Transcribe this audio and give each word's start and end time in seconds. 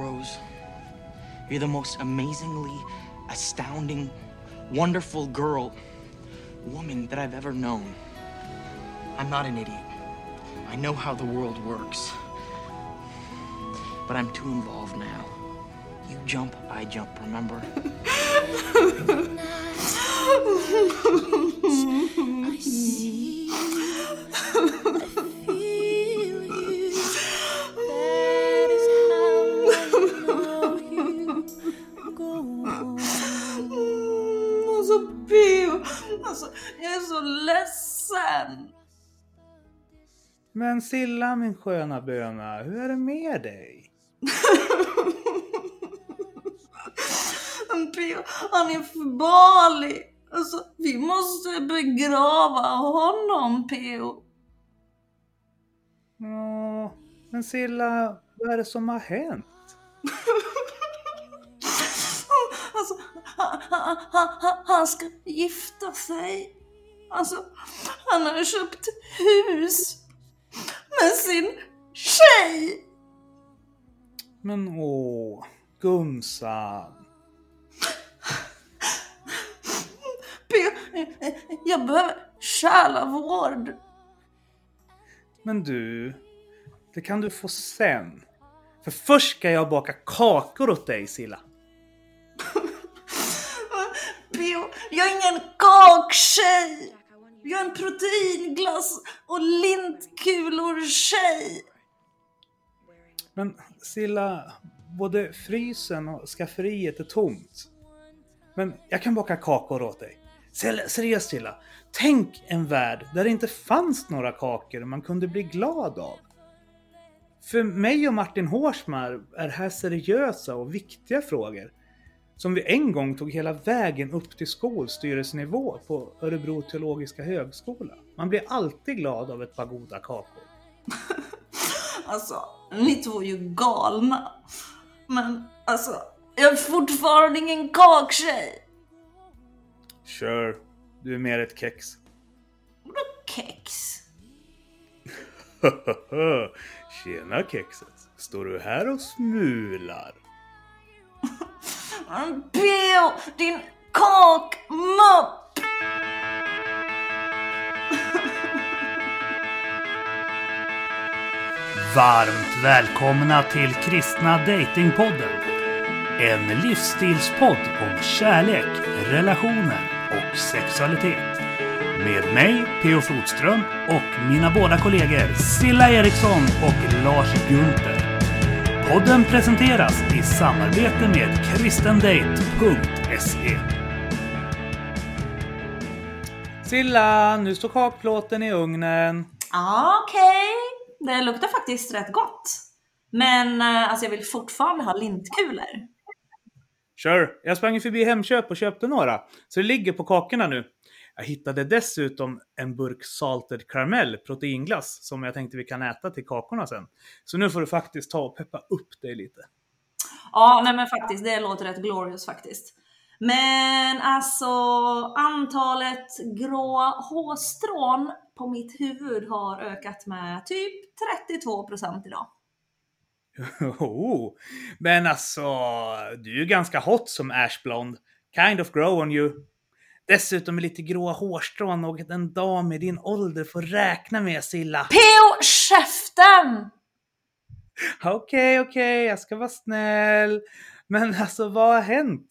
Rose. 0.00 0.38
You're 1.50 1.60
the 1.60 1.68
most 1.68 2.00
amazingly 2.00 2.76
astounding, 3.28 4.10
wonderful 4.72 5.26
girl, 5.26 5.74
woman 6.64 7.06
that 7.08 7.18
I've 7.18 7.34
ever 7.34 7.52
known. 7.52 7.94
I'm 9.18 9.28
not 9.28 9.44
an 9.44 9.58
idiot. 9.58 9.84
I 10.68 10.76
know 10.76 10.94
how 10.94 11.14
the 11.14 11.24
world 11.24 11.62
works. 11.66 12.10
But 14.08 14.16
I'm 14.16 14.32
too 14.32 14.48
involved 14.48 14.96
now. 14.96 15.26
You 16.08 16.18
jump, 16.24 16.56
I 16.70 16.84
jump, 16.86 17.10
remember? 17.20 17.60
I 22.46 22.58
see. 22.60 23.59
Men 40.60 40.82
Silla 40.82 41.36
min 41.36 41.54
sköna 41.54 42.00
böna, 42.00 42.62
hur 42.62 42.80
är 42.80 42.88
det 42.88 42.96
med 42.96 43.42
dig? 43.42 43.92
Han 48.50 48.70
är 48.70 48.82
för 48.82 49.18
barlig. 49.18 50.16
Alltså 50.32 50.64
vi 50.76 50.98
måste 50.98 51.60
begrava 51.60 52.68
honom 52.68 53.68
Pio. 53.68 54.22
Ja, 56.16 56.94
men 57.30 57.44
Silla, 57.44 58.16
vad 58.38 58.52
är 58.52 58.56
det 58.56 58.64
som 58.64 58.88
har 58.88 58.98
hänt? 58.98 59.46
Alltså 62.74 62.94
han, 63.24 63.58
han, 63.70 63.96
han, 64.12 64.56
han 64.66 64.86
ska 64.86 65.06
gifta 65.24 65.92
sig. 65.92 66.56
Alltså 67.10 67.36
han 68.06 68.22
har 68.22 68.44
köpt 68.44 68.86
hus 69.18 69.99
med 71.02 71.12
sin 71.12 71.58
tjej. 71.92 72.84
Men 74.42 74.68
åh, 74.68 75.46
gumsan. 75.80 76.92
Jag 81.64 81.86
behöver 81.86 82.16
själavård. 82.40 83.72
Men 85.42 85.62
du, 85.62 86.14
det 86.94 87.00
kan 87.00 87.20
du 87.20 87.30
få 87.30 87.48
sen. 87.48 88.24
För 88.84 88.90
först 88.90 89.36
ska 89.36 89.50
jag 89.50 89.68
baka 89.68 89.92
kakor 89.92 90.70
åt 90.70 90.86
dig 90.86 91.06
Silla. 91.06 91.40
Pio, 94.32 94.64
jag 94.90 95.06
är 95.06 95.10
ingen 95.10 95.40
kaktjej. 95.58 96.96
Jag 97.42 97.60
är 97.60 97.64
en 97.64 97.74
proteinglass 97.74 99.02
och 99.26 99.40
lintkulor-tjej. 99.40 101.62
Men 103.34 103.54
Silla, 103.82 104.52
både 104.98 105.32
frysen 105.32 106.08
och 106.08 106.28
skafferiet 106.28 107.00
är 107.00 107.04
tomt. 107.04 107.70
Men 108.54 108.74
jag 108.88 109.02
kan 109.02 109.14
baka 109.14 109.36
kakor 109.36 109.82
åt 109.82 110.00
dig. 110.00 110.18
Seriöst 110.86 111.28
Silla, 111.28 111.62
tänk 111.92 112.42
en 112.46 112.66
värld 112.66 113.06
där 113.14 113.24
det 113.24 113.30
inte 113.30 113.46
fanns 113.46 114.10
några 114.10 114.32
kakor 114.32 114.84
man 114.84 115.02
kunde 115.02 115.28
bli 115.28 115.42
glad 115.42 115.98
av. 115.98 116.18
För 117.44 117.62
mig 117.62 118.08
och 118.08 118.14
Martin 118.14 118.46
Hårsmar 118.46 119.20
är 119.36 119.46
det 119.46 119.52
här 119.52 119.68
seriösa 119.68 120.56
och 120.56 120.74
viktiga 120.74 121.22
frågor. 121.22 121.72
Som 122.40 122.54
vi 122.54 122.62
en 122.66 122.92
gång 122.92 123.16
tog 123.16 123.30
hela 123.30 123.52
vägen 123.52 124.12
upp 124.12 124.36
till 124.36 124.46
skolstyrelsenivå 124.46 125.80
på 125.86 126.12
Örebro 126.20 126.62
teologiska 126.62 127.22
högskola. 127.22 127.94
Man 128.16 128.28
blir 128.28 128.42
alltid 128.48 128.96
glad 128.96 129.30
av 129.30 129.42
ett 129.42 129.56
par 129.56 129.66
goda 129.66 129.98
kakor. 129.98 130.42
Alltså, 132.06 132.44
ni 132.72 132.94
två 132.94 133.22
är 133.22 133.26
ju 133.26 133.38
galna. 133.38 134.32
Men 135.06 135.44
alltså, 135.64 136.02
jag 136.36 136.52
är 136.52 136.56
fortfarande 136.56 137.38
ingen 137.38 137.68
kaktjej. 137.68 138.68
Sure, 140.04 140.54
du 141.02 141.14
är 141.14 141.18
mer 141.18 141.38
ett 141.38 141.58
kex. 141.58 141.86
Vadå 142.82 143.00
kex? 143.26 143.72
Tjena 147.04 147.42
kexet. 147.48 148.08
Står 148.16 148.44
du 148.44 148.58
här 148.58 148.88
och 148.88 149.00
smular? 149.00 150.14
Bill, 152.52 153.10
din 153.36 153.58
kakmupp! 153.92 155.40
Varmt 161.96 162.64
välkomna 162.64 163.42
till 163.42 163.74
Kristna 163.74 164.38
Datingpodden. 164.38 165.40
En 166.20 166.60
livsstilspodd 166.60 167.58
om 167.80 168.02
kärlek, 168.02 168.66
relationer 169.06 169.80
och 170.10 170.38
sexualitet. 170.38 171.40
Med 171.98 172.34
mig, 172.34 172.64
P.O. 172.82 173.00
Flodström 173.00 173.60
och 173.88 174.30
mina 174.30 174.50
båda 174.50 174.78
kollegor 174.78 175.34
Silla 175.34 175.90
Eriksson 175.90 176.42
och 176.62 177.04
Lars 177.04 177.48
Gunther. 177.48 177.99
Podden 178.92 179.24
presenteras 179.24 180.14
i 180.14 180.22
samarbete 180.22 181.08
med 181.08 181.38
kristendate.se. 181.44 183.58
Silla, 186.64 187.36
nu 187.36 187.54
står 187.54 187.68
kakplåten 187.68 188.42
i 188.42 188.52
ugnen. 188.52 189.24
Ja, 189.52 190.02
Okej, 190.02 190.48
det 191.00 191.22
luktar 191.22 191.48
faktiskt 191.48 191.94
rätt 191.94 192.12
gott. 192.12 192.50
Men 193.12 193.60
eh, 193.60 193.90
alltså 193.90 194.06
jag 194.06 194.10
vill 194.10 194.24
fortfarande 194.24 194.84
ha 194.84 194.92
lintkulor. 194.92 195.86
Sure, 197.02 197.28
jag 197.42 197.56
sprang 197.56 197.80
förbi 197.80 198.04
Hemköp 198.04 198.50
och 198.50 198.56
köpte 198.56 198.86
några. 198.86 199.20
Så 199.48 199.60
det 199.60 199.66
ligger 199.66 199.92
på 199.92 200.04
kakorna 200.04 200.46
nu. 200.46 200.64
Jag 201.20 201.24
hittade 201.24 201.64
dessutom 201.64 202.40
en 202.56 202.76
burk 202.76 203.04
salted 203.04 203.68
caramel 203.68 204.16
proteinglass 204.16 204.98
som 205.02 205.22
jag 205.22 205.34
tänkte 205.34 205.56
vi 205.56 205.64
kan 205.64 205.82
äta 205.82 206.10
till 206.10 206.26
kakorna 206.26 206.66
sen. 206.66 206.86
Så 207.24 207.38
nu 207.38 207.50
får 207.50 207.60
du 207.60 207.66
faktiskt 207.66 208.10
ta 208.10 208.20
och 208.20 208.36
peppa 208.36 208.58
upp 208.58 209.00
dig 209.02 209.14
lite. 209.14 209.40
Ja, 210.32 210.60
nej 210.64 210.76
men 210.76 210.86
faktiskt, 210.86 211.24
det 211.24 211.40
låter 211.40 211.64
rätt 211.64 211.82
glorious 211.82 212.26
faktiskt. 212.26 212.74
Men 213.18 214.00
alltså 214.00 214.46
antalet 215.16 216.06
gråa 216.38 216.88
hårstrån 216.88 218.12
på 218.38 218.48
mitt 218.48 218.80
huvud 218.80 219.28
har 219.28 219.60
ökat 219.60 220.06
med 220.06 220.46
typ 220.46 220.72
32% 221.46 222.06
idag. 222.06 222.26
Oh, 223.78 224.32
men 224.78 225.06
alltså, 225.06 225.42
du 226.18 226.34
är 226.34 226.38
ju 226.38 226.46
ganska 226.46 226.80
hot 226.80 227.08
som 227.08 227.30
Ash 227.30 227.62
Blond. 227.64 227.98
Kind 228.34 228.60
of 228.60 228.72
grow 228.72 228.98
on 228.98 229.12
you. 229.12 229.49
Dessutom 230.10 230.54
med 230.54 230.62
lite 230.62 230.82
gråa 230.82 231.12
hårstrån, 231.12 231.80
något 231.80 232.10
en 232.10 232.32
dam 232.32 232.72
i 232.72 232.78
din 232.78 232.98
ålder 232.98 233.44
får 233.44 233.62
räkna 233.62 234.20
med 234.20 234.44
Silla. 234.44 234.84
P.O. 234.90 235.42
käften! 235.42 236.70
Okej, 238.04 238.60
okej, 238.60 239.04
jag 239.04 239.18
ska 239.18 239.36
vara 239.36 239.48
snäll. 239.48 240.40
Men 240.88 241.14
alltså 241.14 241.48
vad 241.48 241.74
har 241.74 241.80
hänt? 241.80 242.26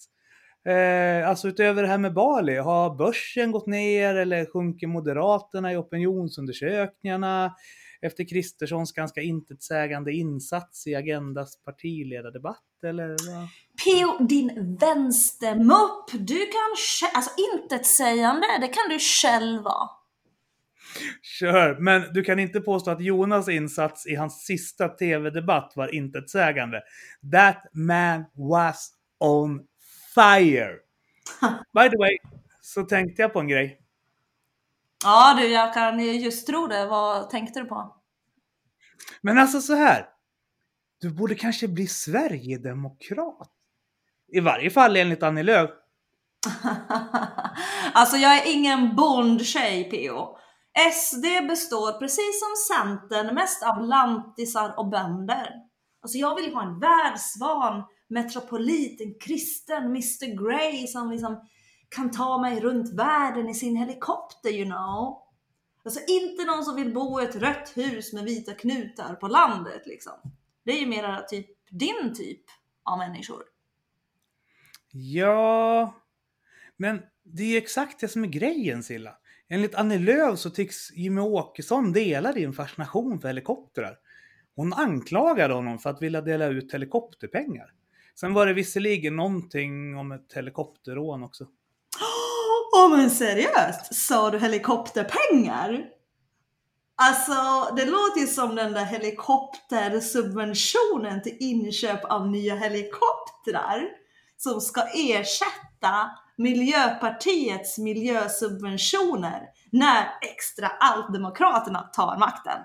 Eh, 0.67 1.29
alltså 1.29 1.47
utöver 1.47 1.81
det 1.81 1.87
här 1.87 1.97
med 1.97 2.13
Bali, 2.13 2.55
har 2.55 2.95
börsen 2.95 3.51
gått 3.51 3.67
ner 3.67 4.15
eller 4.15 4.45
sjunker 4.45 4.87
Moderaterna 4.87 5.73
i 5.73 5.77
opinionsundersökningarna 5.77 7.55
efter 8.01 8.29
Kristerssons 8.29 8.91
ganska 8.91 9.21
intetsägande 9.21 10.11
insats 10.11 10.87
i 10.87 10.95
Agendas 10.95 11.63
partiledardebatt 11.63 12.83
eller 12.83 13.07
vad? 13.07 13.47
P.O. 13.83 14.23
din 14.23 14.77
vänstermupp, 14.81 16.11
du 16.11 16.39
kan 16.45 16.75
alltså 17.13 17.31
intetsägande, 17.53 18.47
det 18.61 18.67
kan 18.67 18.89
du 18.89 18.99
själv 18.99 19.63
vara. 19.63 19.89
Kör, 21.21 21.79
men 21.79 22.13
du 22.13 22.23
kan 22.23 22.39
inte 22.39 22.59
påstå 22.59 22.91
att 22.91 23.01
Jonas 23.01 23.49
insats 23.49 24.07
i 24.07 24.15
hans 24.15 24.45
sista 24.45 24.87
tv-debatt 24.87 25.73
var 25.75 25.95
intetsägande. 25.95 26.81
That 27.31 27.63
man 27.73 28.25
was 28.33 28.91
on 29.19 29.61
fire! 30.15 30.75
By 31.73 31.89
the 31.89 31.97
way, 31.97 32.17
så 32.61 32.83
tänkte 32.83 33.21
jag 33.21 33.33
på 33.33 33.39
en 33.39 33.47
grej. 33.47 33.79
Ja 35.03 35.35
du, 35.37 35.47
jag 35.47 35.73
kan 35.73 35.99
ju 35.99 36.11
just 36.11 36.47
tro 36.47 36.67
det. 36.67 36.85
Vad 36.85 37.29
tänkte 37.29 37.59
du 37.59 37.65
på? 37.65 37.95
Men 39.21 39.37
alltså 39.37 39.61
så 39.61 39.73
här. 39.73 40.05
Du 41.01 41.09
borde 41.09 41.35
kanske 41.35 41.67
bli 41.67 41.87
Sverigedemokrat. 41.87 43.51
I 44.31 44.39
varje 44.39 44.69
fall 44.69 44.95
enligt 44.95 45.23
Annie 45.23 45.43
Lööf. 45.43 45.69
alltså 47.93 48.17
jag 48.17 48.37
är 48.37 48.53
ingen 48.53 48.95
bondtjej 48.95 49.89
P.O. 49.89 50.37
SD 50.93 51.25
består 51.47 51.99
precis 51.99 52.39
som 52.39 52.75
Centern 52.75 53.35
mest 53.35 53.63
av 53.63 53.81
lantisar 53.81 54.79
och 54.79 54.89
bönder. 54.89 55.49
Alltså 56.01 56.17
jag 56.17 56.35
vill 56.35 56.45
ju 56.45 56.53
ha 56.53 56.63
en 56.63 56.79
världsvan 56.79 57.83
metropolit, 58.09 59.01
en 59.01 59.19
kristen 59.19 59.83
Mr 59.83 60.47
Grey 60.47 60.87
som 60.87 61.11
liksom 61.11 61.41
kan 61.89 62.11
ta 62.11 62.41
mig 62.41 62.59
runt 62.59 62.93
världen 62.93 63.49
i 63.49 63.53
sin 63.53 63.75
helikopter 63.75 64.49
you 64.49 64.65
know. 64.65 65.23
Alltså 65.83 65.99
inte 66.07 66.45
någon 66.45 66.63
som 66.63 66.75
vill 66.75 66.93
bo 66.93 67.21
i 67.21 67.23
ett 67.23 67.35
rött 67.35 67.71
hus 67.75 68.13
med 68.13 68.23
vita 68.23 68.53
knutar 68.53 69.15
på 69.15 69.27
landet 69.27 69.81
liksom. 69.85 70.13
Det 70.65 70.71
är 70.71 70.79
ju 70.79 70.87
mera 70.87 71.21
typ 71.21 71.47
din 71.69 72.13
typ 72.15 72.43
av 72.83 72.97
människor. 72.97 73.43
Ja, 74.91 75.93
men 76.77 77.01
det 77.23 77.43
är 77.43 77.47
ju 77.47 77.57
exakt 77.57 77.99
det 77.99 78.07
som 78.07 78.23
är 78.23 78.27
grejen 78.27 78.83
Silla. 78.83 79.17
Enligt 79.47 79.75
Annie 79.75 79.99
Lööf 79.99 80.39
så 80.39 80.49
tycks 80.49 80.91
Jimmy 80.91 81.21
Åkesson 81.21 81.93
dela 81.93 82.31
din 82.31 82.53
fascination 82.53 83.19
för 83.19 83.27
helikoptrar. 83.27 83.97
Hon 84.55 84.73
anklagade 84.73 85.53
honom 85.53 85.79
för 85.79 85.89
att 85.89 86.01
vilja 86.01 86.21
dela 86.21 86.45
ut 86.45 86.73
helikopterpengar. 86.73 87.73
Sen 88.15 88.33
var 88.33 88.45
det 88.45 88.53
visserligen 88.53 89.15
någonting 89.15 89.97
om 89.97 90.11
ett 90.11 90.33
helikopterrån 90.33 91.23
också. 91.23 91.47
Åh 92.79 92.89
men 92.89 93.09
seriöst? 93.09 93.95
Sa 93.95 94.31
du 94.31 94.39
helikopterpengar? 94.39 95.85
Alltså, 96.95 97.33
det 97.75 97.85
låter 97.85 98.21
ju 98.21 98.27
som 98.27 98.55
den 98.55 98.73
där 98.73 98.85
helikoptersubventionen 98.85 101.21
till 101.21 101.37
inköp 101.39 102.05
av 102.05 102.27
nya 102.27 102.55
helikoptrar 102.55 103.89
som 104.37 104.61
ska 104.61 104.81
ersätta 104.93 106.09
Miljöpartiets 106.37 107.77
miljösubventioner 107.77 109.41
när 109.71 110.07
extra 110.21 110.67
allt-demokraterna 110.67 111.81
tar 111.81 112.17
makten. 112.17 112.61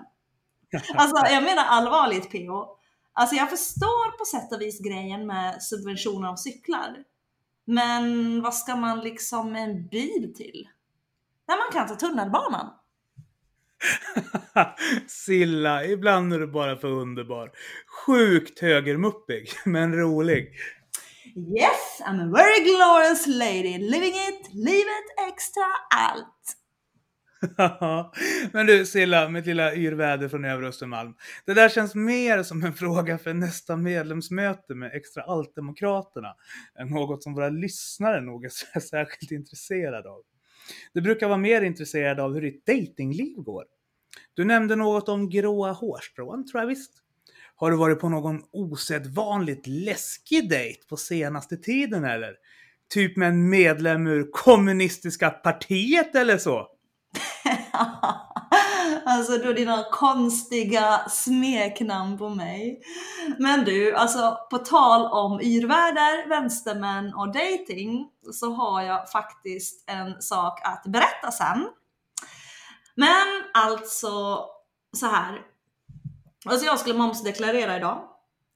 Alltså 0.95 1.33
jag 1.33 1.43
menar 1.43 1.63
allvarligt 1.63 2.31
PO. 2.31 2.65
Alltså 3.13 3.35
jag 3.35 3.49
förstår 3.49 4.17
på 4.17 4.25
sätt 4.25 4.53
och 4.53 4.61
vis 4.61 4.79
grejen 4.79 5.27
med 5.27 5.63
subventioner 5.63 6.29
av 6.29 6.35
cyklar. 6.35 6.95
Men 7.65 8.41
vad 8.41 8.53
ska 8.53 8.75
man 8.75 8.99
liksom 8.99 9.51
med 9.51 9.63
en 9.63 9.87
bil 9.87 10.33
till? 10.37 10.69
När 11.47 11.57
man 11.57 11.71
kan 11.73 11.87
ta 11.87 12.07
tunnelbanan. 12.07 12.73
Silla, 15.07 15.85
ibland 15.85 16.33
är 16.33 16.39
du 16.39 16.47
bara 16.47 16.77
för 16.77 16.87
underbar. 16.87 17.51
Sjukt 18.05 18.59
högermuppig, 18.59 19.49
men 19.65 19.93
rolig. 19.93 20.51
Yes, 21.35 22.01
I'm 22.07 22.21
a 22.21 22.31
very 22.31 22.63
glorious 22.63 23.27
lady, 23.27 23.77
living 23.77 24.13
it, 24.13 24.53
livet 24.53 25.05
extra 25.27 25.63
allt. 25.95 26.57
Men 28.51 28.65
du 28.65 28.85
Silla, 28.85 29.29
mitt 29.29 29.45
lilla 29.45 29.75
yrväder 29.75 30.27
från 30.27 30.45
Övre 30.45 30.67
Östermalm. 30.67 31.13
Det 31.45 31.53
där 31.53 31.69
känns 31.69 31.95
mer 31.95 32.43
som 32.43 32.63
en 32.63 32.73
fråga 32.83 33.17
för 33.17 33.33
nästa 33.33 33.75
medlemsmöte 33.75 34.75
med 34.75 34.91
Extra 34.93 35.23
Allt-demokraterna 35.23 36.35
än 36.79 36.87
något 36.87 37.23
som 37.23 37.33
våra 37.33 37.49
lyssnare 37.49 38.21
nog 38.21 38.45
är 38.45 38.79
särskilt 38.79 39.31
intresserade 39.31 40.09
av. 40.09 40.21
Du 40.93 41.01
brukar 41.01 41.27
vara 41.27 41.37
mer 41.37 41.61
intresserad 41.61 42.19
av 42.19 42.33
hur 42.33 42.41
ditt 42.41 42.65
datingliv 42.65 43.35
går. 43.35 43.65
Du 44.33 44.45
nämnde 44.45 44.75
något 44.75 45.09
om 45.09 45.29
gråa 45.29 45.71
hårstrån, 45.71 46.45
tror 46.47 46.61
jag 46.61 46.67
visst. 46.67 46.91
Har 47.55 47.71
du 47.71 47.77
varit 47.77 47.99
på 47.99 48.09
någon 48.09 48.43
osedvanligt 48.51 49.67
läskig 49.67 50.49
dejt 50.49 50.79
på 50.89 50.97
senaste 50.97 51.57
tiden 51.57 52.05
eller? 52.05 52.35
Typ 52.93 53.17
med 53.17 53.27
en 53.27 53.49
medlem 53.49 54.07
ur 54.07 54.31
kommunistiska 54.31 55.29
partiet 55.29 56.15
eller 56.15 56.37
så? 56.37 56.67
alltså 59.05 59.37
du 59.37 59.47
har 59.47 59.53
dina 59.53 59.83
konstiga 59.91 61.09
smeknamn 61.09 62.17
på 62.17 62.29
mig. 62.29 62.81
Men 63.39 63.65
du, 63.65 63.95
alltså 63.95 64.37
på 64.49 64.57
tal 64.57 65.05
om 65.05 65.41
yrväder, 65.41 66.29
vänstermän 66.29 67.13
och 67.13 67.27
dating 67.27 68.09
så 68.31 68.53
har 68.53 68.81
jag 68.81 69.11
faktiskt 69.11 69.89
en 69.89 70.21
sak 70.21 70.61
att 70.63 70.83
berätta 70.83 71.31
sen. 71.31 71.67
Men 72.95 73.27
alltså 73.53 74.45
så 74.97 75.05
här. 75.05 75.41
Alltså 76.45 76.65
jag 76.65 76.79
skulle 76.79 76.97
momsdeklarera 76.97 77.77
idag. 77.77 78.09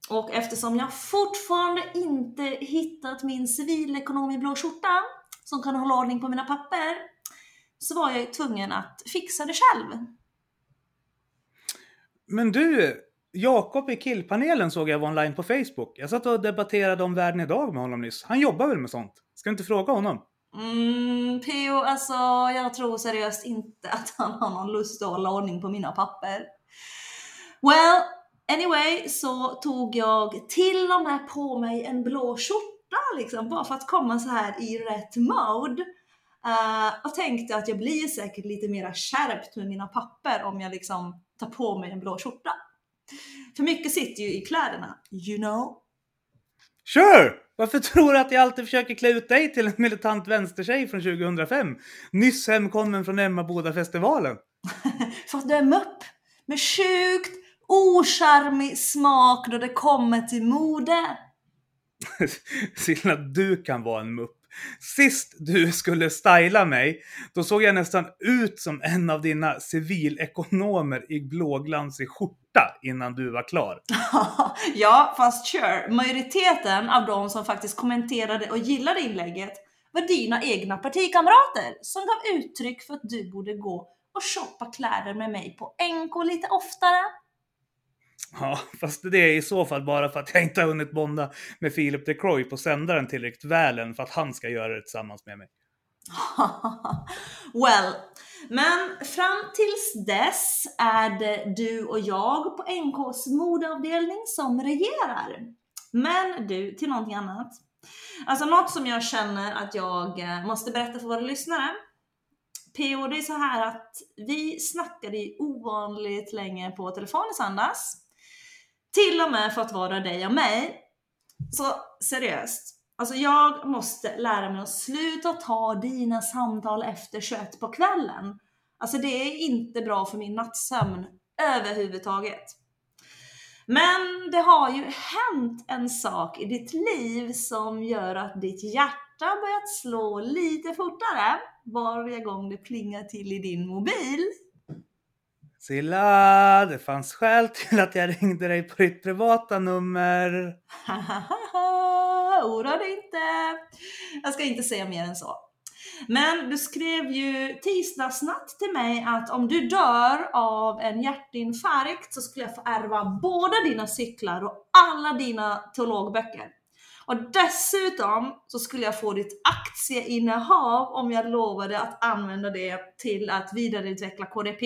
Och 0.10 0.32
eftersom 0.32 0.76
jag 0.78 0.94
fortfarande 0.94 1.84
inte 1.94 2.44
hittat 2.44 3.24
min 3.24 3.48
civilekonom 3.48 4.32
i 4.32 4.38
blå 4.38 4.56
skjorta 4.56 5.02
som 5.46 5.62
kan 5.62 5.76
hålla 5.76 5.96
ordning 5.96 6.22
på 6.22 6.28
mina 6.28 6.46
papper 6.46 6.96
så 7.80 7.96
var 7.96 8.12
jag 8.12 8.34
tvungen 8.34 8.72
att 8.72 9.02
fixa 9.06 9.46
det 9.46 9.54
själv. 9.54 10.06
Men 12.28 12.52
du, 12.52 12.96
Jakob 13.32 13.90
i 13.90 13.96
killpanelen 13.96 14.72
såg 14.72 14.90
jag 14.90 15.00
var 15.00 15.08
online 15.08 15.36
på 15.36 15.44
Facebook. 15.44 15.94
Jag 15.96 16.10
satt 16.10 16.26
och 16.26 16.42
debatterade 16.42 17.04
om 17.04 17.16
världen 17.16 17.40
idag 17.40 17.74
med 17.74 17.82
honom 17.82 18.02
nyss. 18.02 18.24
Han 18.24 18.40
jobbar 18.40 18.68
väl 18.68 18.78
med 18.78 18.90
sånt? 18.90 19.14
Ska 19.36 19.50
du 19.50 19.52
inte 19.52 19.64
fråga 19.64 19.94
honom? 19.94 20.22
Mm, 20.56 21.40
P.O. 21.40 21.76
alltså 21.76 22.14
jag 22.56 22.74
tror 22.74 22.98
seriöst 22.98 23.46
inte 23.46 23.90
att 23.90 24.14
han 24.18 24.32
har 24.32 24.50
någon 24.50 24.72
lust 24.72 25.02
att 25.02 25.10
hålla 25.10 25.32
ordning 25.32 25.62
på 25.62 25.70
mina 25.70 25.92
papper. 25.92 26.46
Well, 27.62 28.02
anyway 28.52 29.10
så 29.10 29.48
tog 29.48 29.96
jag 29.96 30.50
till 30.50 30.92
och 30.92 31.04
med 31.04 31.28
på 31.28 31.60
mig 31.60 31.86
en 31.86 32.04
blå 32.04 32.38
skjorta 32.38 33.18
liksom, 33.18 33.50
bara 33.50 33.64
för 33.64 33.76
att 33.76 33.88
komma 33.88 34.20
så 34.20 34.30
här 34.30 34.62
i 34.62 34.78
rätt 34.78 35.16
mode. 35.16 35.86
Uh, 36.48 37.06
och 37.06 37.16
tänkte 37.16 37.56
att 37.56 37.68
jag 37.68 37.78
blir 37.78 38.08
säkert 38.08 38.46
lite 38.46 38.68
mer 38.68 38.94
skärpt 38.94 39.56
med 39.56 39.68
mina 39.68 39.88
papper 39.88 40.44
om 40.44 40.62
jag 40.62 40.72
liksom 40.72 41.24
tar 41.40 41.50
på 41.50 41.80
mig 41.80 41.92
en 41.92 42.00
blå 42.00 42.18
skjorta. 42.18 42.52
För 43.56 43.64
mycket 43.64 43.92
sitter 43.92 44.24
ju 44.24 44.34
i 44.34 44.42
kläderna, 44.42 44.98
you 45.12 45.38
know. 45.38 45.78
Sure! 46.94 47.34
Varför 47.56 47.80
tror 47.80 48.14
du 48.14 48.20
att 48.20 48.32
jag 48.32 48.42
alltid 48.42 48.66
försöker 48.66 48.96
klä 48.96 49.10
ut 49.10 49.30
dig 49.30 49.54
till 49.54 49.68
en 49.68 49.74
militant 49.78 50.28
vänstertjej 50.28 50.88
från 50.88 51.02
2005? 51.02 51.76
Nyss 52.12 52.48
hemkommen 52.48 53.06
från 53.06 53.20
Emmaboda-festivalen. 53.20 54.38
För 55.28 55.38
att 55.38 55.48
du 55.48 55.56
är 55.56 55.64
mupp 55.64 56.04
med 56.46 56.60
sjukt 56.60 57.36
ocharmig 57.68 58.78
smak 58.78 59.48
då 59.48 59.58
det 59.58 59.70
kommer 59.70 60.22
till 60.22 60.44
mode. 60.44 61.18
Silla, 62.76 63.16
du 63.16 63.64
kan 63.64 63.84
vara 63.84 64.02
en 64.02 64.16
mupp. 64.16 64.39
Sist 64.80 65.36
du 65.40 65.72
skulle 65.72 66.10
styla 66.10 66.66
mig, 66.66 67.02
då 67.36 67.44
såg 67.44 67.64
jag 67.64 67.76
nästan 67.76 68.06
ut 68.20 68.60
som 68.60 68.82
en 68.82 69.10
av 69.10 69.22
dina 69.22 69.60
civilekonomer 69.60 71.12
i 71.12 71.22
blåglansig 71.22 72.10
skjorta 72.10 72.80
innan 72.82 73.16
du 73.16 73.32
var 73.32 73.48
klar. 73.48 73.80
ja, 74.76 75.14
fast 75.18 75.48
sure. 75.48 75.88
Majoriteten 75.90 76.90
av 76.90 77.06
de 77.06 77.30
som 77.30 77.46
faktiskt 77.46 77.78
kommenterade 77.78 78.50
och 78.50 78.58
gillade 78.58 79.00
inlägget 79.00 79.54
var 79.92 80.02
dina 80.02 80.44
egna 80.44 80.78
partikamrater 80.78 81.78
som 81.82 82.02
gav 82.02 82.38
uttryck 82.38 82.82
för 82.82 82.94
att 82.94 83.02
du 83.04 83.32
borde 83.32 83.54
gå 83.54 83.88
och 84.14 84.24
shoppa 84.24 84.66
kläder 84.66 85.14
med 85.14 85.32
mig 85.32 85.56
på 85.60 85.76
NK 85.84 86.26
lite 86.26 86.48
oftare. 86.48 87.02
Ja, 88.42 88.60
fast 88.80 89.12
det 89.12 89.18
är 89.18 89.38
i 89.38 89.42
så 89.42 89.66
fall 89.66 89.86
bara 89.86 90.10
för 90.10 90.20
att 90.20 90.34
jag 90.34 90.44
inte 90.44 90.62
har 90.62 90.68
hunnit 90.68 90.92
bonda 90.92 91.32
med 91.60 91.76
Philip 91.76 92.06
de 92.06 92.14
Croy 92.14 92.44
på 92.44 92.58
sändaren 92.58 93.08
tillräckligt 93.08 93.52
väl 93.52 93.80
än 93.80 93.96
för 93.96 94.04
att 94.04 94.10
han 94.10 94.34
ska 94.34 94.50
göra 94.50 94.76
det 94.76 94.82
tillsammans 94.82 95.26
med 95.26 95.38
mig. 95.38 95.48
well, 97.54 97.94
men 98.50 99.06
fram 99.06 99.44
tills 99.56 100.06
dess 100.06 100.64
är 100.78 101.20
det 101.20 101.54
du 101.58 101.86
och 101.86 102.00
jag 102.00 102.58
på 102.58 102.64
NKs 102.64 103.28
modeavdelning 103.28 104.24
som 104.26 104.62
regerar. 104.62 105.54
Men 105.92 106.48
du, 106.48 106.76
till 106.76 106.90
någonting 106.90 107.16
annat. 107.16 107.52
Alltså 108.26 108.46
något 108.46 108.72
som 108.72 108.88
jag 108.88 109.04
känner 109.04 109.54
att 109.64 109.76
jag 109.76 110.20
eh, 110.20 110.46
måste 110.46 110.72
berätta 110.72 111.00
för 111.00 111.08
våra 111.08 111.20
lyssnare. 111.20 111.70
PO, 112.78 113.08
det 113.08 113.18
är 113.18 113.22
så 113.22 113.34
här 113.34 113.68
att 113.68 113.92
vi 114.28 114.60
snackade 114.60 115.18
ju 115.18 115.36
ovanligt 115.40 116.34
länge 116.34 116.72
på 116.72 116.92
telefon 116.92 117.26
i 117.32 117.36
söndags. 117.36 118.09
Till 118.94 119.22
och 119.22 119.32
med 119.32 119.54
för 119.54 119.62
att 119.62 119.72
vara 119.72 120.00
dig 120.00 120.26
och 120.26 120.34
mig. 120.34 120.82
Så 121.52 121.64
seriöst, 122.04 122.76
alltså 122.98 123.16
jag 123.16 123.68
måste 123.68 124.18
lära 124.18 124.50
mig 124.50 124.62
att 124.62 124.70
sluta 124.70 125.34
ta 125.34 125.76
dina 125.76 126.22
samtal 126.22 126.84
efter 126.84 127.22
21 127.22 127.60
på 127.60 127.68
kvällen. 127.68 128.40
Alltså 128.80 128.98
det 128.98 129.08
är 129.08 129.38
inte 129.38 129.82
bra 129.82 130.06
för 130.06 130.18
min 130.18 130.36
nattsömn 130.36 131.06
överhuvudtaget. 131.42 132.46
Men 133.66 134.32
det 134.32 134.38
har 134.38 134.70
ju 134.70 134.84
hänt 134.84 135.66
en 135.68 135.90
sak 135.90 136.40
i 136.40 136.46
ditt 136.46 136.74
liv 136.74 137.32
som 137.34 137.84
gör 137.84 138.16
att 138.16 138.42
ditt 138.42 138.74
hjärta 138.74 139.26
börjat 139.42 139.70
slå 139.82 140.20
lite 140.20 140.74
fortare 140.74 141.40
varje 141.66 142.20
gång 142.20 142.50
det 142.50 142.58
plingar 142.58 143.04
till 143.04 143.34
i 143.34 143.40
din 143.40 143.68
mobil. 143.68 144.26
Silla, 145.62 146.66
det 146.66 146.80
fanns 146.80 147.14
skäl 147.14 147.50
till 147.50 147.80
att 147.80 147.96
jag 147.96 148.22
ringde 148.22 148.48
dig 148.48 148.64
på 148.64 148.76
ditt 148.84 149.04
privata 149.04 149.60
nummer. 149.60 150.56
Oroa 152.44 152.78
dig 152.78 152.92
inte. 152.92 153.18
Jag 154.24 154.34
ska 154.34 154.44
inte 154.44 154.64
säga 154.64 154.86
mer 154.86 155.04
än 155.04 155.16
så. 155.16 155.36
Men 156.08 156.50
du 156.50 156.58
skrev 156.58 157.12
ju 157.12 157.60
tisdagsnatt 157.62 158.50
till 158.60 158.74
mig 158.74 159.06
att 159.08 159.30
om 159.30 159.48
du 159.48 159.68
dör 159.68 160.30
av 160.34 160.80
en 160.80 161.02
hjärtinfarkt 161.02 162.14
så 162.14 162.22
skulle 162.22 162.46
jag 162.46 162.56
få 162.56 162.62
ärva 162.66 163.20
båda 163.22 163.56
dina 163.66 163.88
cyklar 163.88 164.44
och 164.44 164.70
alla 164.78 165.14
dina 165.14 165.58
teologböcker. 165.76 166.48
Och 167.06 167.16
dessutom 167.32 168.34
så 168.48 168.60
skulle 168.60 168.84
jag 168.84 169.00
få 169.00 169.14
ditt 169.14 169.42
aktieinnehav 169.50 170.94
om 170.94 171.12
jag 171.12 171.30
lovade 171.30 171.80
att 171.80 172.04
använda 172.04 172.50
det 172.50 172.98
till 172.98 173.30
att 173.30 173.52
vidareutveckla 173.54 174.26
KDP 174.26 174.64